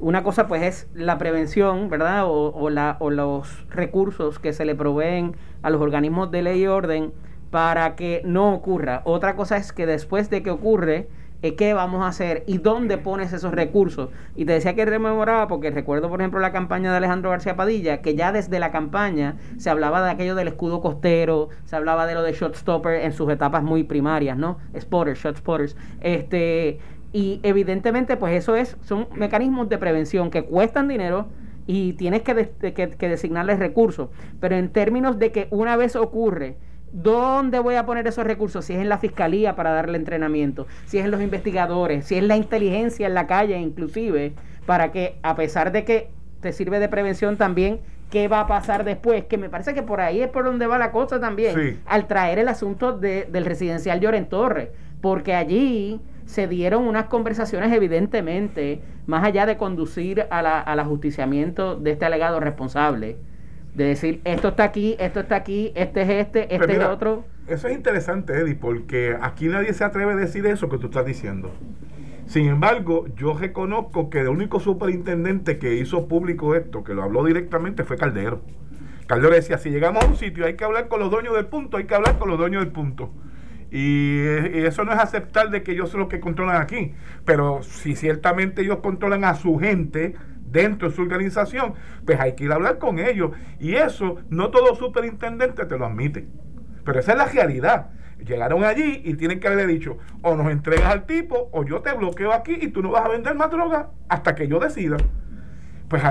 una 0.00 0.24
cosa 0.24 0.48
pues 0.48 0.62
es 0.62 0.88
la 0.94 1.16
prevención, 1.16 1.88
¿verdad? 1.90 2.24
O, 2.24 2.52
o, 2.52 2.70
la, 2.70 2.96
o 2.98 3.10
los 3.10 3.66
recursos 3.70 4.40
que 4.40 4.52
se 4.52 4.64
le 4.64 4.74
proveen 4.74 5.36
a 5.62 5.70
los 5.70 5.80
organismos 5.80 6.30
de 6.32 6.42
ley 6.42 6.62
y 6.62 6.66
orden 6.66 7.12
para 7.50 7.94
que 7.94 8.22
no 8.24 8.52
ocurra. 8.52 9.02
Otra 9.04 9.36
cosa 9.36 9.56
es 9.56 9.72
que 9.72 9.86
después 9.86 10.28
de 10.28 10.42
que 10.42 10.50
ocurre, 10.50 11.08
qué 11.40 11.72
vamos 11.72 12.02
a 12.02 12.08
hacer 12.08 12.42
y 12.46 12.58
dónde 12.58 12.98
pones 12.98 13.32
esos 13.32 13.52
recursos. 13.52 14.10
Y 14.34 14.44
te 14.44 14.52
decía 14.52 14.74
que 14.74 14.84
rememoraba 14.84 15.46
porque 15.48 15.70
recuerdo, 15.70 16.08
por 16.08 16.20
ejemplo, 16.20 16.40
la 16.40 16.52
campaña 16.52 16.90
de 16.90 16.96
Alejandro 16.96 17.30
García 17.30 17.56
Padilla, 17.56 18.02
que 18.02 18.14
ya 18.14 18.32
desde 18.32 18.58
la 18.58 18.70
campaña 18.70 19.36
se 19.56 19.70
hablaba 19.70 20.02
de 20.02 20.10
aquello 20.10 20.34
del 20.34 20.48
escudo 20.48 20.80
costero, 20.80 21.48
se 21.64 21.76
hablaba 21.76 22.06
de 22.06 22.14
lo 22.14 22.22
de 22.22 22.32
shot 22.32 22.56
stopper 22.56 23.02
en 23.02 23.12
sus 23.12 23.30
etapas 23.30 23.62
muy 23.62 23.84
primarias, 23.84 24.36
¿no? 24.36 24.58
Spotters, 24.78 25.20
shot 25.20 25.36
spotters. 25.36 25.76
Este, 26.00 26.80
y 27.12 27.40
evidentemente, 27.42 28.16
pues 28.16 28.34
eso 28.34 28.56
es, 28.56 28.76
son 28.82 29.06
mecanismos 29.14 29.68
de 29.68 29.78
prevención 29.78 30.30
que 30.30 30.44
cuestan 30.44 30.88
dinero 30.88 31.28
y 31.66 31.92
tienes 31.92 32.22
que, 32.22 32.50
que 32.72 33.08
designarles 33.08 33.58
recursos. 33.58 34.08
Pero 34.40 34.56
en 34.56 34.70
términos 34.70 35.18
de 35.18 35.30
que 35.30 35.48
una 35.50 35.76
vez 35.76 35.96
ocurre, 35.96 36.56
¿Dónde 36.92 37.58
voy 37.58 37.74
a 37.74 37.84
poner 37.84 38.06
esos 38.06 38.24
recursos? 38.24 38.64
Si 38.64 38.72
es 38.72 38.80
en 38.80 38.88
la 38.88 38.98
fiscalía 38.98 39.54
para 39.54 39.72
darle 39.72 39.98
entrenamiento, 39.98 40.66
si 40.86 40.98
es 40.98 41.04
en 41.04 41.10
los 41.10 41.20
investigadores, 41.20 42.06
si 42.06 42.16
es 42.16 42.24
la 42.24 42.36
inteligencia 42.36 43.06
en 43.06 43.14
la 43.14 43.26
calle 43.26 43.58
inclusive, 43.58 44.32
para 44.66 44.90
que 44.90 45.16
a 45.22 45.36
pesar 45.36 45.72
de 45.72 45.84
que 45.84 46.10
te 46.40 46.52
sirve 46.52 46.78
de 46.78 46.88
prevención 46.88 47.36
también, 47.36 47.80
¿qué 48.10 48.28
va 48.28 48.40
a 48.40 48.46
pasar 48.46 48.84
después? 48.84 49.24
Que 49.24 49.38
me 49.38 49.50
parece 49.50 49.74
que 49.74 49.82
por 49.82 50.00
ahí 50.00 50.20
es 50.20 50.28
por 50.28 50.44
donde 50.44 50.66
va 50.66 50.78
la 50.78 50.92
cosa 50.92 51.20
también, 51.20 51.80
al 51.84 52.06
traer 52.06 52.38
el 52.38 52.48
asunto 52.48 52.96
del 52.96 53.44
residencial 53.44 54.00
Lloren 54.00 54.28
Torres, 54.28 54.70
porque 55.00 55.34
allí 55.34 56.00
se 56.24 56.46
dieron 56.46 56.84
unas 56.84 57.04
conversaciones 57.04 57.72
evidentemente, 57.72 58.80
más 59.06 59.24
allá 59.24 59.46
de 59.46 59.56
conducir 59.56 60.26
a 60.30 60.42
la, 60.42 60.60
al 60.60 60.80
ajusticiamiento 60.80 61.76
de 61.76 61.92
este 61.92 62.04
alegado 62.04 62.40
responsable 62.40 63.16
de 63.74 63.84
decir 63.84 64.20
esto 64.24 64.48
está 64.48 64.64
aquí, 64.64 64.96
esto 64.98 65.20
está 65.20 65.36
aquí, 65.36 65.72
este 65.74 66.02
es 66.02 66.08
este, 66.26 66.46
pues 66.48 66.60
este 66.60 66.72
es 66.74 66.84
otro. 66.84 67.24
Eso 67.46 67.68
es 67.68 67.74
interesante, 67.74 68.34
Eddie, 68.34 68.54
porque 68.54 69.16
aquí 69.20 69.48
nadie 69.48 69.72
se 69.72 69.84
atreve 69.84 70.12
a 70.12 70.16
decir 70.16 70.46
eso 70.46 70.68
que 70.68 70.78
tú 70.78 70.86
estás 70.86 71.06
diciendo. 71.06 71.50
Sin 72.26 72.46
embargo, 72.46 73.06
yo 73.16 73.32
reconozco 73.32 74.10
que 74.10 74.20
el 74.20 74.28
único 74.28 74.60
superintendente 74.60 75.58
que 75.58 75.76
hizo 75.76 76.08
público 76.08 76.54
esto, 76.54 76.84
que 76.84 76.92
lo 76.92 77.02
habló 77.02 77.24
directamente, 77.24 77.84
fue 77.84 77.96
Caldero. 77.96 78.42
Caldero 79.06 79.34
decía, 79.34 79.56
si 79.56 79.70
llegamos 79.70 80.04
a 80.04 80.08
un 80.08 80.16
sitio 80.16 80.44
hay 80.44 80.54
que 80.54 80.64
hablar 80.64 80.88
con 80.88 81.00
los 81.00 81.10
dueños 81.10 81.34
del 81.34 81.46
punto, 81.46 81.78
hay 81.78 81.84
que 81.84 81.94
hablar 81.94 82.18
con 82.18 82.28
los 82.28 82.36
dueños 82.36 82.62
del 82.62 82.70
punto. 82.70 83.10
Y, 83.70 84.20
y 84.24 84.64
eso 84.66 84.84
no 84.84 84.92
es 84.92 84.98
aceptar 84.98 85.48
de 85.48 85.62
que 85.62 85.72
ellos 85.72 85.88
son 85.88 86.00
los 86.00 86.10
que 86.10 86.20
controlan 86.20 86.60
aquí. 86.60 86.92
Pero 87.24 87.62
si 87.62 87.96
ciertamente 87.96 88.60
ellos 88.60 88.80
controlan 88.82 89.24
a 89.24 89.34
su 89.34 89.58
gente, 89.58 90.14
dentro 90.50 90.88
de 90.88 90.94
su 90.94 91.02
organización, 91.02 91.74
pues 92.04 92.18
hay 92.20 92.34
que 92.34 92.44
ir 92.44 92.52
a 92.52 92.56
hablar 92.56 92.78
con 92.78 92.98
ellos. 92.98 93.32
Y 93.58 93.74
eso 93.74 94.16
no 94.30 94.50
todo 94.50 94.74
superintendente 94.74 95.64
te 95.64 95.78
lo 95.78 95.86
admite. 95.86 96.28
Pero 96.84 97.00
esa 97.00 97.12
es 97.12 97.18
la 97.18 97.26
realidad. 97.26 97.90
Llegaron 98.18 98.64
allí 98.64 99.02
y 99.04 99.14
tienen 99.14 99.38
que 99.38 99.46
haberle 99.46 99.66
dicho, 99.66 99.98
o 100.22 100.34
nos 100.34 100.50
entregas 100.50 100.86
al 100.86 101.06
tipo, 101.06 101.48
o 101.52 101.64
yo 101.64 101.82
te 101.82 101.92
bloqueo 101.92 102.32
aquí 102.32 102.58
y 102.60 102.68
tú 102.68 102.82
no 102.82 102.90
vas 102.90 103.04
a 103.04 103.08
vender 103.08 103.34
más 103.36 103.50
droga 103.50 103.90
hasta 104.08 104.34
que 104.34 104.48
yo 104.48 104.58
decida. 104.58 104.96
Pues 105.88 106.02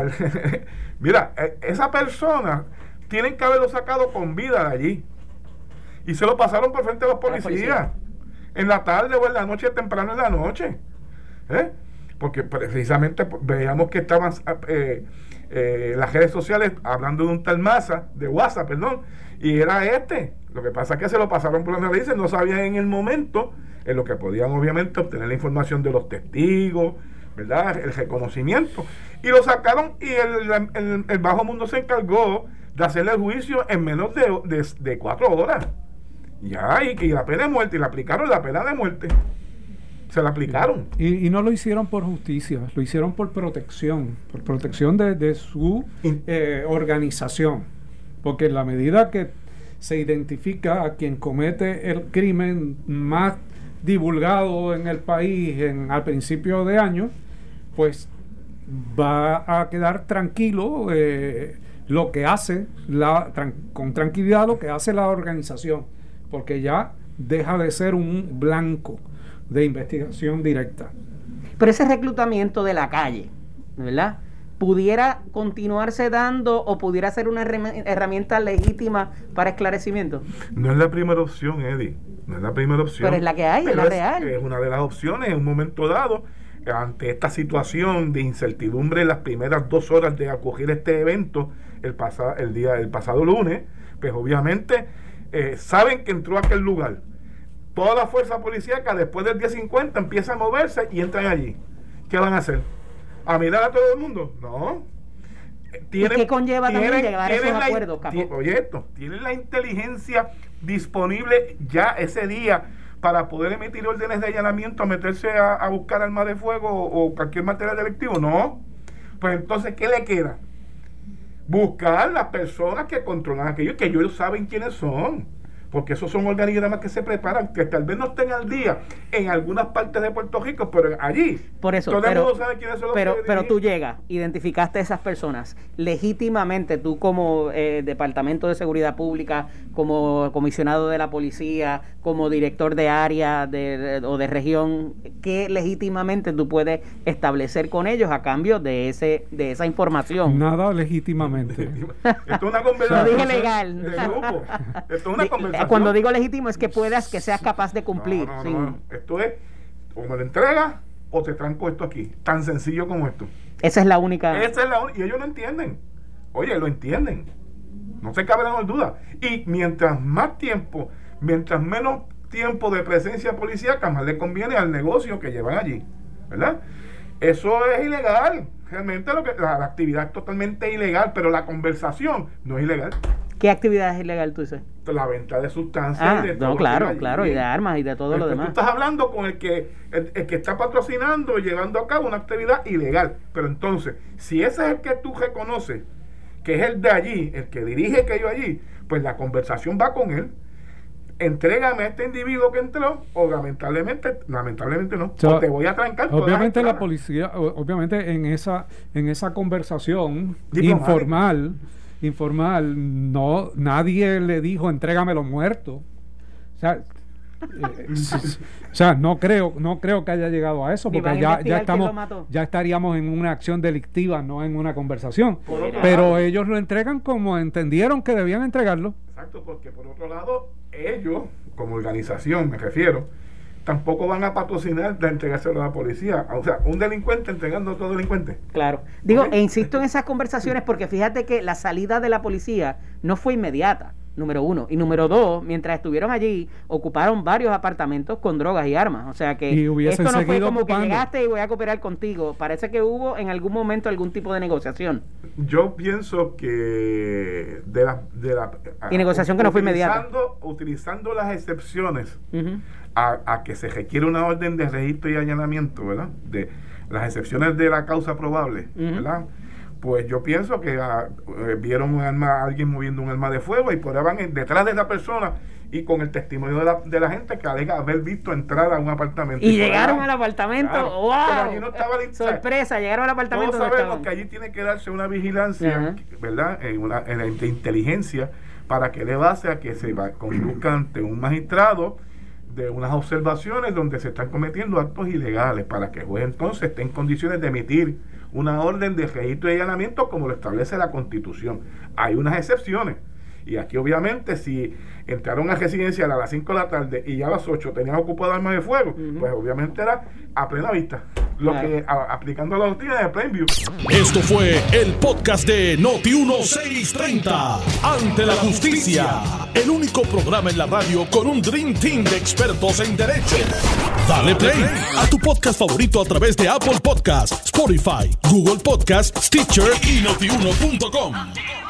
mira, 1.00 1.34
e, 1.38 1.58
esa 1.62 1.92
persona 1.92 2.66
tienen 3.10 3.38
que 3.38 3.44
haberlo 3.44 3.68
sacado 3.70 4.14
con 4.14 4.36
vida 4.36 4.70
de 4.70 4.76
allí. 4.76 5.06
Y 6.06 6.16
se 6.16 6.26
lo 6.26 6.38
pasaron 6.38 6.72
por 6.72 6.86
frente 6.86 7.06
a 7.06 7.10
los 7.10 7.20
policías. 7.20 7.90
En 8.56 8.68
la 8.68 8.84
tarde 8.84 9.16
o 9.16 9.28
en 9.28 9.34
la 9.34 9.46
noche, 9.46 9.70
temprano 9.70 10.14
en 10.14 10.18
la 10.18 10.30
noche. 10.30 10.80
¿Eh? 11.50 11.72
Porque 12.20 12.44
precisamente 12.44 13.28
veíamos 13.42 13.90
que 13.90 14.00
estaban 14.00 14.34
eh, 14.68 15.06
eh, 15.50 15.94
las 15.96 16.14
redes 16.14 16.32
sociales 16.32 16.74
hablando 16.84 17.26
de 17.26 17.32
un 17.32 17.44
tal 17.44 17.60
masa, 17.60 18.10
de 18.16 18.28
WhatsApp, 18.28 18.68
perdón, 18.68 19.02
y 19.40 19.60
era 19.60 19.86
este. 19.86 20.34
Lo 20.54 20.64
que 20.64 20.72
pasa 20.72 20.96
es 20.96 21.00
que 21.00 21.10
se 21.10 21.18
lo 21.18 21.30
pasaron 21.30 21.64
por 21.64 21.74
la 21.74 21.88
narices, 21.88 22.16
no 22.16 22.28
sabían 22.28 22.60
en 22.60 22.76
el 22.76 22.86
momento 22.86 23.54
en 23.86 23.96
lo 23.96 24.04
que 24.04 24.16
podían 24.16 24.52
obviamente 24.52 25.00
obtener 25.00 25.28
la 25.28 25.34
información 25.34 25.84
de 25.84 25.92
los 25.92 26.10
testigos, 26.10 26.96
¿verdad? 27.36 27.80
El 27.80 27.94
reconocimiento. 27.94 28.86
Y 29.24 29.28
lo 29.28 29.44
sacaron 29.44 29.94
y 30.02 30.10
el, 30.10 31.06
el, 31.08 31.20
bajo 31.20 31.44
mundo 31.44 31.68
se 31.68 31.80
encargó 31.80 32.48
de 32.76 32.84
hacerle 32.84 33.12
el 33.14 33.20
juicio 33.20 33.66
en 33.70 33.84
menos 33.84 34.14
de, 34.14 34.66
de, 34.80 34.98
cuatro 34.98 35.30
horas. 35.30 35.68
Ya, 36.42 36.80
y, 36.84 37.06
y 37.06 37.10
la 37.10 37.26
pena 37.26 37.44
de 37.44 37.50
muerte, 37.50 37.78
y 37.78 37.80
le 37.80 37.86
aplicaron 37.86 38.30
la 38.30 38.42
pena 38.42 38.64
de 38.64 38.74
muerte 38.74 39.08
se 40.10 40.22
la 40.22 40.30
aplicaron. 40.30 40.86
Y, 40.98 41.30
no 41.30 41.42
lo 41.42 41.52
hicieron 41.52 41.88
por 41.88 42.04
justicia, 42.04 42.62
lo 42.74 42.82
hicieron 42.82 43.14
por 43.14 43.32
protección, 43.32 44.18
por 44.32 44.44
protección 44.44 44.98
de, 44.98 45.36
su 45.36 45.86
eh, 46.04 46.64
organización. 46.68 47.64
Porque 48.24 48.46
en 48.46 48.54
la 48.54 48.66
medida 48.66 49.12
que 49.12 49.30
se 49.80 49.98
identifica 49.98 50.84
a 50.84 50.96
quien 50.96 51.18
comete 51.18 51.92
el 51.92 52.04
crimen 52.06 52.78
más 52.88 53.36
divulgado 53.84 54.74
en 54.74 54.88
el 54.88 55.00
país 55.00 55.62
en, 55.62 55.92
al 55.92 56.04
principio 56.04 56.66
de 56.66 56.78
año, 56.78 57.10
pues 57.76 58.10
va 59.00 59.62
a 59.62 59.70
quedar 59.70 60.08
tranquilo 60.08 60.88
eh, 60.92 61.58
lo 61.88 62.12
que 62.12 62.26
hace, 62.26 62.68
la, 62.88 63.32
con 63.74 63.94
tranquilidad 63.94 64.48
lo 64.48 64.60
que 64.60 64.70
hace 64.70 64.94
la 64.94 65.08
organización, 65.08 65.86
porque 66.32 66.62
ya 66.62 66.94
deja 67.18 67.58
de 67.58 67.72
ser 67.72 67.96
un 67.96 68.40
blanco 68.40 69.00
de 69.50 69.66
investigación 69.66 70.44
directa. 70.44 70.92
Pero 71.58 71.72
ese 71.72 71.86
reclutamiento 71.86 72.64
de 72.64 72.74
la 72.74 72.90
calle, 72.90 73.30
¿verdad? 73.76 74.20
pudiera 74.58 75.22
continuarse 75.32 76.10
dando 76.10 76.64
o 76.64 76.78
pudiera 76.78 77.12
ser 77.12 77.28
una 77.28 77.44
herramienta 77.44 78.40
legítima 78.40 79.12
para 79.34 79.52
esclarecimiento? 79.52 80.24
No 80.52 80.72
es 80.72 80.78
la 80.78 80.90
primera 80.90 81.22
opción, 81.22 81.62
Eddie. 81.62 81.96
No 82.26 82.38
es 82.38 82.42
la 82.42 82.54
primera 82.54 82.82
opción. 82.82 83.08
Pero 83.08 83.18
es 83.18 83.24
la 83.24 83.36
que 83.36 83.46
hay, 83.46 83.68
es 83.68 83.76
la 83.76 83.86
real. 83.86 84.28
Es 84.28 84.42
una 84.42 84.60
de 84.60 84.70
las 84.70 84.80
opciones 84.80 85.30
en 85.30 85.38
un 85.38 85.44
momento 85.44 85.88
dado. 85.88 86.24
Ante 86.74 87.10
esta 87.10 87.30
situación 87.30 88.12
de 88.12 88.22
incertidumbre 88.22 89.04
en 89.04 89.08
las 89.08 89.20
primeras 89.20 89.70
dos 89.70 89.90
horas 89.90 90.18
de 90.18 90.30
acoger 90.30 90.70
este 90.70 91.00
evento 91.00 91.52
el, 91.82 91.94
pasado, 91.94 92.36
el 92.38 92.54
día 92.54 92.74
del 92.74 92.90
pasado 92.90 93.24
lunes, 93.24 93.62
pues 94.02 94.12
obviamente 94.14 94.88
eh, 95.32 95.56
saben 95.58 96.04
que 96.04 96.12
entró 96.12 96.36
a 96.36 96.40
aquel 96.40 96.60
lugar. 96.60 97.02
Toda 97.78 97.96
la 97.96 98.08
fuerza 98.08 98.42
policíaca 98.42 98.94
después 98.94 99.26
del 99.26 99.40
día 99.40 99.50
50 99.50 99.98
empieza 100.00 100.34
a 100.34 100.36
moverse 100.36 100.90
y 100.92 101.00
entran 101.00 101.28
allí. 101.28 101.56
¿Qué 102.10 102.18
van 102.18 102.34
a 102.34 102.40
hacer? 102.40 102.60
a 103.28 103.38
mirar 103.38 103.66
a 103.66 103.72
todo 103.72 103.94
el 103.94 104.00
mundo. 104.00 104.34
No. 104.42 104.84
Tienen, 105.92 106.18
¿Qué 106.18 106.28
conlleva 106.28 106.72
también 106.72 107.02
llegar 107.02 107.30
a 107.30 107.36
esos 107.36 107.52
acuerdos, 107.52 108.00
Oye, 108.32 108.58
esto, 108.58 108.86
tienen 108.96 109.22
la 109.22 109.34
inteligencia 109.34 110.30
disponible 110.62 111.58
ya 111.68 111.90
ese 111.90 112.26
día 112.26 112.64
para 113.02 113.28
poder 113.28 113.54
emitir 113.54 113.86
órdenes 113.86 114.22
de 114.22 114.28
allanamiento, 114.28 114.86
meterse 114.86 115.30
a, 115.30 115.68
buscar 115.68 116.02
armas 116.02 116.26
de 116.26 116.36
fuego 116.36 116.70
o, 116.70 117.14
cualquier 117.14 117.44
material 117.44 117.78
delictivo. 117.78 118.18
No. 118.18 118.62
Pues 119.20 119.36
entonces, 119.36 119.76
¿qué 119.76 119.88
le 119.88 120.04
queda? 120.06 120.38
Buscar 121.48 122.12
las 122.12 122.28
personas 122.28 122.86
que 122.86 123.04
controlan 123.04 123.50
aquello, 123.50 123.76
que 123.76 123.86
ellos 123.86 124.16
saben 124.16 124.46
quiénes 124.48 124.74
son 124.74 125.28
porque 125.72 125.94
esos 125.94 126.12
son 126.12 126.26
organigramas 126.28 126.80
que 126.80 126.90
se 126.90 127.04
preparan, 127.04 127.54
que 127.54 127.66
tal 127.66 127.84
vez 127.84 127.98
no 127.98 128.08
estén 128.08 128.32
al 128.32 128.50
día 128.50 128.80
en 129.12 129.30
algunas 129.30 129.68
partes 129.68 130.02
de 130.02 130.12
Puerto 130.12 130.40
Rico, 130.40 130.72
pero 130.72 130.98
allí. 131.00 131.40
Por 131.60 131.76
eso, 131.76 131.92
todo 131.92 132.02
pero, 132.02 132.22
el 132.22 132.26
mundo 132.28 132.38
sabe 132.38 132.58
quiénes 132.58 132.80
son 132.80 132.88
los 132.90 132.96
pero, 132.96 133.18
pero 133.26 133.46
tú 133.46 133.60
llegas, 133.60 133.98
identificaste 134.08 134.80
a 134.80 134.82
esas 134.82 135.00
personas, 135.00 135.58
legítimamente 135.76 136.78
tú 136.78 137.00
como 137.00 137.52
eh, 137.54 137.82
Departamento 137.84 138.48
de 138.48 138.56
Seguridad 138.56 138.96
Pública, 138.96 139.48
como 139.74 140.32
comisionado 140.32 140.90
de 140.90 140.98
la 140.98 141.10
policía, 141.10 141.82
como 142.02 142.30
director 142.30 142.76
de 142.76 142.90
área 142.90 143.48
de, 143.48 144.02
o 144.06 144.18
de 144.18 144.28
región, 144.28 144.94
¿qué 145.22 145.50
legítimamente 145.50 146.32
tú 146.32 146.48
puedes 146.48 146.82
establecer 147.06 147.70
con 147.70 147.88
ellos 147.88 148.12
a 148.12 148.22
cambio 148.22 148.60
de 148.60 148.90
ese 148.90 149.26
de 149.32 149.52
esa 149.52 149.66
información? 149.66 150.40
Nada 150.40 150.72
legítimamente. 150.72 151.70
Esto 152.04 152.18
es 152.28 152.44
una 152.44 152.64
conversación. 152.64 153.06
Lo 153.06 153.12
dije 153.12 153.26
legal. 153.26 153.86
Esto 154.90 154.96
es 154.96 155.06
una 155.06 155.28
conversación 155.30 155.57
cuando 155.66 155.94
digo 155.94 156.12
legítimo 156.12 156.50
es 156.50 156.58
que 156.58 156.70
puedas, 156.70 157.10
que 157.10 157.22
seas 157.22 157.42
capaz 157.42 157.74
de 157.74 157.84
cumplir. 157.84 158.30
Esto 158.92 159.20
es, 159.20 159.34
o 159.96 160.02
me 160.02 160.10
lo 160.10 160.22
entregas 160.22 160.76
o 161.10 161.24
te 161.24 161.34
tranco 161.34 161.70
esto 161.70 161.84
aquí. 161.84 162.12
Tan 162.24 162.44
sencillo 162.44 162.88
como 162.88 163.08
esto. 163.08 163.28
Esa 163.62 163.82
es 163.82 163.88
la 163.88 163.98
única. 163.98 164.44
Esa 164.44 164.64
es 164.64 164.70
la 164.70 164.80
Y 164.96 165.04
ellos 165.04 165.20
lo 165.20 165.26
entienden. 165.26 165.80
Oye, 166.34 166.58
lo 166.60 166.68
entienden. 166.68 167.32
No 168.02 168.14
se 168.14 168.26
cabe 168.26 168.44
la 168.44 168.62
duda. 168.62 169.00
Y 169.22 169.44
mientras 169.48 170.00
más 170.00 170.38
tiempo, 170.38 170.90
mientras 171.20 171.62
menos 171.62 172.04
tiempo 172.30 172.70
de 172.70 172.84
presencia 172.84 173.36
policíaca, 173.36 173.90
más 173.90 174.06
le 174.06 174.18
conviene 174.18 174.56
al 174.56 174.72
negocio 174.72 175.20
que 175.20 175.32
llevan 175.32 175.58
allí. 175.58 175.84
¿Verdad? 176.30 176.62
Eso 177.20 177.66
es 177.66 177.86
ilegal. 177.86 178.48
Realmente 178.72 179.14
lo 179.14 179.24
que, 179.24 179.34
la, 179.40 179.58
la 179.58 179.66
actividad 179.66 180.06
es 180.06 180.12
totalmente 180.12 180.72
ilegal, 180.72 181.12
pero 181.14 181.30
la 181.30 181.46
conversación 181.46 182.28
no 182.44 182.58
es 182.58 182.66
ilegal. 182.66 182.92
¿Qué 183.40 183.52
actividad 183.52 183.94
es 183.96 184.02
ilegal 184.02 184.34
tú 184.34 184.42
dices? 184.42 184.62
La 184.88 185.06
venta 185.06 185.40
de 185.40 185.50
sustancias. 185.50 186.08
Ah, 186.08 186.26
no, 186.40 186.56
claro, 186.56 186.98
claro, 186.98 187.26
y 187.26 187.32
de 187.32 187.40
armas 187.40 187.78
y 187.78 187.84
de 187.84 187.96
todo 187.96 188.18
lo 188.18 188.28
demás. 188.28 188.48
Tú 188.48 188.52
estás 188.52 188.74
hablando 188.74 189.12
con 189.12 189.26
el 189.26 189.38
que, 189.38 189.70
el, 189.92 190.12
que 190.26 190.36
está 190.36 190.58
patrocinando 190.58 191.38
llevando 191.38 191.80
a 191.80 191.88
cabo 191.88 192.08
una 192.08 192.18
actividad 192.18 192.66
ilegal. 192.66 193.18
Pero 193.34 193.48
entonces, 193.48 193.96
si 194.16 194.42
ese 194.42 194.64
es 194.64 194.72
el 194.72 194.82
que 194.82 194.96
tú 194.96 195.14
reconoces, 195.14 195.84
que 196.44 196.56
es 196.56 196.62
el 196.62 196.82
de 196.82 196.90
allí, 196.90 197.32
el 197.36 197.50
que 197.50 197.64
dirige 197.66 198.02
aquello 198.02 198.30
allí, 198.30 198.62
pues 198.88 199.04
la 199.04 199.18
conversación 199.18 199.78
va 199.80 199.94
con 199.94 200.12
él. 200.12 200.32
Entrégame 201.20 201.84
a 201.84 201.88
este 201.88 202.06
individuo 202.06 202.52
que 202.52 202.60
entró, 202.60 203.04
o 203.14 203.30
lamentablemente, 203.30 204.20
lamentablemente 204.28 204.98
no, 204.98 205.16
o, 205.24 205.40
te 205.40 205.50
voy 205.50 205.66
a 205.66 205.76
trancar. 205.76 206.10
Obviamente 206.14 206.62
la 206.62 206.78
policía, 206.78 207.32
obviamente 207.36 208.12
en 208.12 208.26
esa, 208.26 208.68
en 208.94 209.10
esa 209.10 209.34
conversación 209.34 210.38
informal 210.54 211.56
informal, 212.02 213.12
no, 213.12 213.52
nadie 213.56 214.20
le 214.20 214.42
dijo 214.42 214.70
entrégame 214.70 215.14
los 215.14 215.26
muertos. 215.26 215.82
O 216.56 216.60
sea, 216.60 216.84
eh, 217.42 217.88
o 218.72 218.76
sea, 218.76 218.96
no 218.96 219.20
creo, 219.20 219.54
no 219.58 219.80
creo 219.80 220.04
que 220.06 220.12
haya 220.12 220.30
llegado 220.30 220.66
a 220.66 220.74
eso, 220.74 220.92
porque 220.92 221.20
ya, 221.20 221.42
ya 221.42 221.58
estamos, 221.58 221.92
ya 222.30 222.44
estaríamos 222.44 222.98
en 222.98 223.10
una 223.10 223.32
acción 223.32 223.62
delictiva, 223.62 224.22
no 224.22 224.44
en 224.44 224.56
una 224.56 224.74
conversación. 224.74 225.40
Pero 225.82 226.18
ellos 226.18 226.48
lo 226.48 226.58
entregan 226.58 227.00
como 227.00 227.38
entendieron 227.38 228.02
que 228.02 228.16
debían 228.16 228.44
entregarlo. 228.44 228.94
Exacto, 229.10 229.44
porque 229.44 229.72
por 229.72 229.88
otro 229.88 230.08
lado, 230.08 230.50
ellos, 230.78 231.24
como 231.56 231.76
organización, 231.76 232.50
me 232.50 232.58
refiero, 232.58 233.08
tampoco 233.64 234.08
van 234.08 234.24
a 234.24 234.34
patrocinar 234.34 234.98
de 234.98 235.08
entregárselo 235.10 235.62
a 235.62 235.66
la 235.68 235.74
policía. 235.74 236.26
O 236.34 236.44
sea, 236.44 236.60
un 236.66 236.80
delincuente 236.80 237.32
entregando 237.32 237.72
a 237.72 237.74
otro 237.74 237.90
delincuente. 237.90 238.38
Claro. 238.54 238.82
Digo, 239.04 239.26
e 239.32 239.40
insisto 239.40 239.78
en 239.78 239.84
esas 239.84 240.04
conversaciones 240.04 240.64
porque 240.64 240.88
fíjate 240.88 241.26
que 241.26 241.42
la 241.42 241.56
salida 241.56 242.00
de 242.00 242.10
la 242.10 242.22
policía 242.22 242.78
no 243.02 243.18
fue 243.18 243.34
inmediata 243.34 243.94
número 244.18 244.44
uno. 244.44 244.68
Y 244.70 244.76
número 244.76 245.08
dos, 245.08 245.44
mientras 245.44 245.78
estuvieron 245.78 246.12
allí, 246.12 246.50
ocuparon 246.68 247.24
varios 247.24 247.54
apartamentos 247.54 248.18
con 248.20 248.38
drogas 248.38 248.68
y 248.68 248.76
armas. 248.76 249.08
O 249.10 249.14
sea 249.14 249.38
que 249.38 249.50
esto 249.90 250.04
no 250.04 250.22
fue 250.24 250.42
como 250.42 250.66
que 250.66 250.76
llegaste 250.76 251.24
y 251.24 251.28
voy 251.28 251.40
a 251.40 251.48
cooperar 251.48 251.80
contigo. 251.80 252.36
Parece 252.38 252.70
que 252.70 252.82
hubo 252.82 253.18
en 253.18 253.30
algún 253.30 253.54
momento 253.54 253.88
algún 253.88 254.12
tipo 254.12 254.34
de 254.34 254.40
negociación. 254.40 255.04
Yo 255.38 255.76
pienso 255.76 256.36
que 256.36 257.62
de 257.66 257.86
la... 257.86 258.02
De 258.14 258.34
la 258.34 258.52
y 258.90 258.98
negociación 258.98 259.38
que 259.38 259.44
no 259.44 259.52
fue 259.52 259.62
inmediata. 259.62 260.08
Utilizando 260.42 261.14
las 261.14 261.34
excepciones 261.34 262.20
a, 262.96 263.44
que 263.44 263.56
se 263.56 263.70
requiere 263.70 264.06
una 264.06 264.26
orden 264.26 264.58
de 264.58 264.68
registro 264.68 265.10
y 265.12 265.16
allanamiento, 265.16 265.86
¿verdad? 265.86 266.10
De 266.26 266.50
las 266.90 267.06
excepciones 267.06 267.56
de 267.58 267.70
la 267.70 267.86
causa 267.86 268.18
probable, 268.18 268.70
¿verdad? 268.76 269.26
Pues 269.80 270.08
yo 270.08 270.24
pienso 270.24 270.60
que 270.60 270.80
ah, 270.80 271.10
eh, 271.48 271.56
vieron 271.60 271.94
un 271.94 272.02
arma, 272.02 272.44
alguien 272.44 272.70
moviendo 272.70 273.02
un 273.02 273.10
arma 273.10 273.30
de 273.30 273.40
fuego 273.40 273.72
y 273.72 273.76
van 273.76 274.34
detrás 274.34 274.66
de 274.66 274.72
esa 274.72 274.88
persona 274.88 275.34
y 275.72 275.84
con 275.84 276.02
el 276.02 276.12
testimonio 276.12 276.60
de 276.60 276.66
la, 276.66 276.82
de 276.86 277.00
la 277.00 277.10
gente 277.10 277.38
que 277.38 277.48
alega 277.48 277.78
haber 277.78 278.00
visto 278.00 278.32
entrar 278.32 278.74
a 278.74 278.80
un 278.80 278.90
apartamento. 278.90 279.46
Y, 279.46 279.58
llegaron 279.58 280.00
al 280.00 280.10
apartamento, 280.10 280.72
¡wow! 280.72 281.12
Pero 281.28 281.50
allí 281.50 281.60
no 281.60 281.68
estaba 281.70 281.96
Sorpresa, 282.12 282.80
llegaron 282.80 283.04
al 283.06 283.12
apartamento. 283.12 283.58
Todos 283.58 283.70
sabemos 283.70 284.00
que 284.00 284.10
allí 284.10 284.26
tiene 284.26 284.52
que 284.52 284.64
darse 284.64 284.90
una 284.90 285.08
vigilancia, 285.08 285.96
¿verdad? 286.22 286.64
En, 286.64 286.82
una, 286.82 287.04
en 287.06 287.18
la 287.18 287.28
inteligencia 287.28 288.32
para 288.68 288.92
que 288.92 289.06
le 289.06 289.16
base 289.16 289.50
a 289.50 289.60
que 289.60 289.76
se 289.76 289.94
va, 289.94 290.12
conduzca 290.12 290.74
ante 290.74 291.02
un 291.02 291.20
magistrado 291.20 291.98
de 292.54 292.70
unas 292.70 292.92
observaciones 292.94 293.76
donde 293.76 294.00
se 294.00 294.10
están 294.10 294.30
cometiendo 294.30 294.80
actos 294.80 295.08
ilegales 295.08 295.66
para 295.66 295.92
que 295.92 296.00
el 296.00 296.06
juez 296.06 296.24
entonces 296.24 296.70
esté 296.70 296.82
en 296.82 296.90
condiciones 296.90 297.40
de 297.40 297.48
emitir 297.48 298.00
una 298.32 298.62
orden 298.62 298.96
de 298.96 299.08
registro 299.08 299.50
y 299.52 299.56
allanamiento 299.56 300.10
como 300.10 300.28
lo 300.28 300.34
establece 300.34 300.78
la 300.78 300.92
Constitución. 300.92 301.62
Hay 301.96 302.16
unas 302.16 302.38
excepciones. 302.38 302.98
Y 303.46 303.58
aquí 303.58 303.78
obviamente 303.78 304.36
si 304.36 304.76
entraron 305.08 305.50
a 305.50 305.56
residencia 305.56 306.06
a 306.06 306.08
las 306.08 306.30
5 306.30 306.54
de 306.54 306.60
la 306.60 306.68
tarde 306.68 307.04
y 307.06 307.18
ya 307.18 307.28
a 307.28 307.32
las 307.32 307.48
8 307.48 307.72
tenían 307.72 307.96
ocupado 307.96 308.34
armas 308.34 308.54
de 308.54 308.62
fuego, 308.62 308.94
pues 309.20 309.32
obviamente 309.34 309.82
era 309.82 310.04
a 310.36 310.48
plena 310.48 310.72
vista. 310.72 311.04
Lo 311.40 311.54
que 311.54 311.86
aplicando 311.88 312.58
la 312.58 312.66
doctrina 312.66 313.02
de 313.02 313.10
Plainview. 313.10 313.46
Esto 313.90 314.22
fue 314.22 314.60
el 314.72 314.94
podcast 314.94 315.48
de 315.48 315.78
Noti 315.78 316.12
1630. 316.12 317.60
Ante 317.84 318.26
la 318.26 318.34
justicia. 318.34 319.22
El 319.54 319.70
único 319.70 320.02
programa 320.04 320.50
en 320.50 320.58
la 320.58 320.66
radio 320.66 321.08
con 321.10 321.28
un 321.28 321.42
Dream 321.42 321.74
Team 321.76 322.04
de 322.04 322.18
expertos 322.18 322.80
en 322.80 322.98
derecho. 322.98 323.38
Dale 324.08 324.36
play 324.36 324.64
a 324.98 325.08
tu 325.10 325.20
podcast 325.20 325.60
favorito 325.60 326.02
a 326.02 326.06
través 326.06 326.36
de 326.38 326.48
Apple 326.48 326.80
Podcasts, 326.82 327.46
Spotify, 327.46 328.10
Google 328.30 328.58
Podcasts, 328.64 329.26
Stitcher 329.26 329.72
y 329.84 330.02
notiuno.com. 330.02 331.67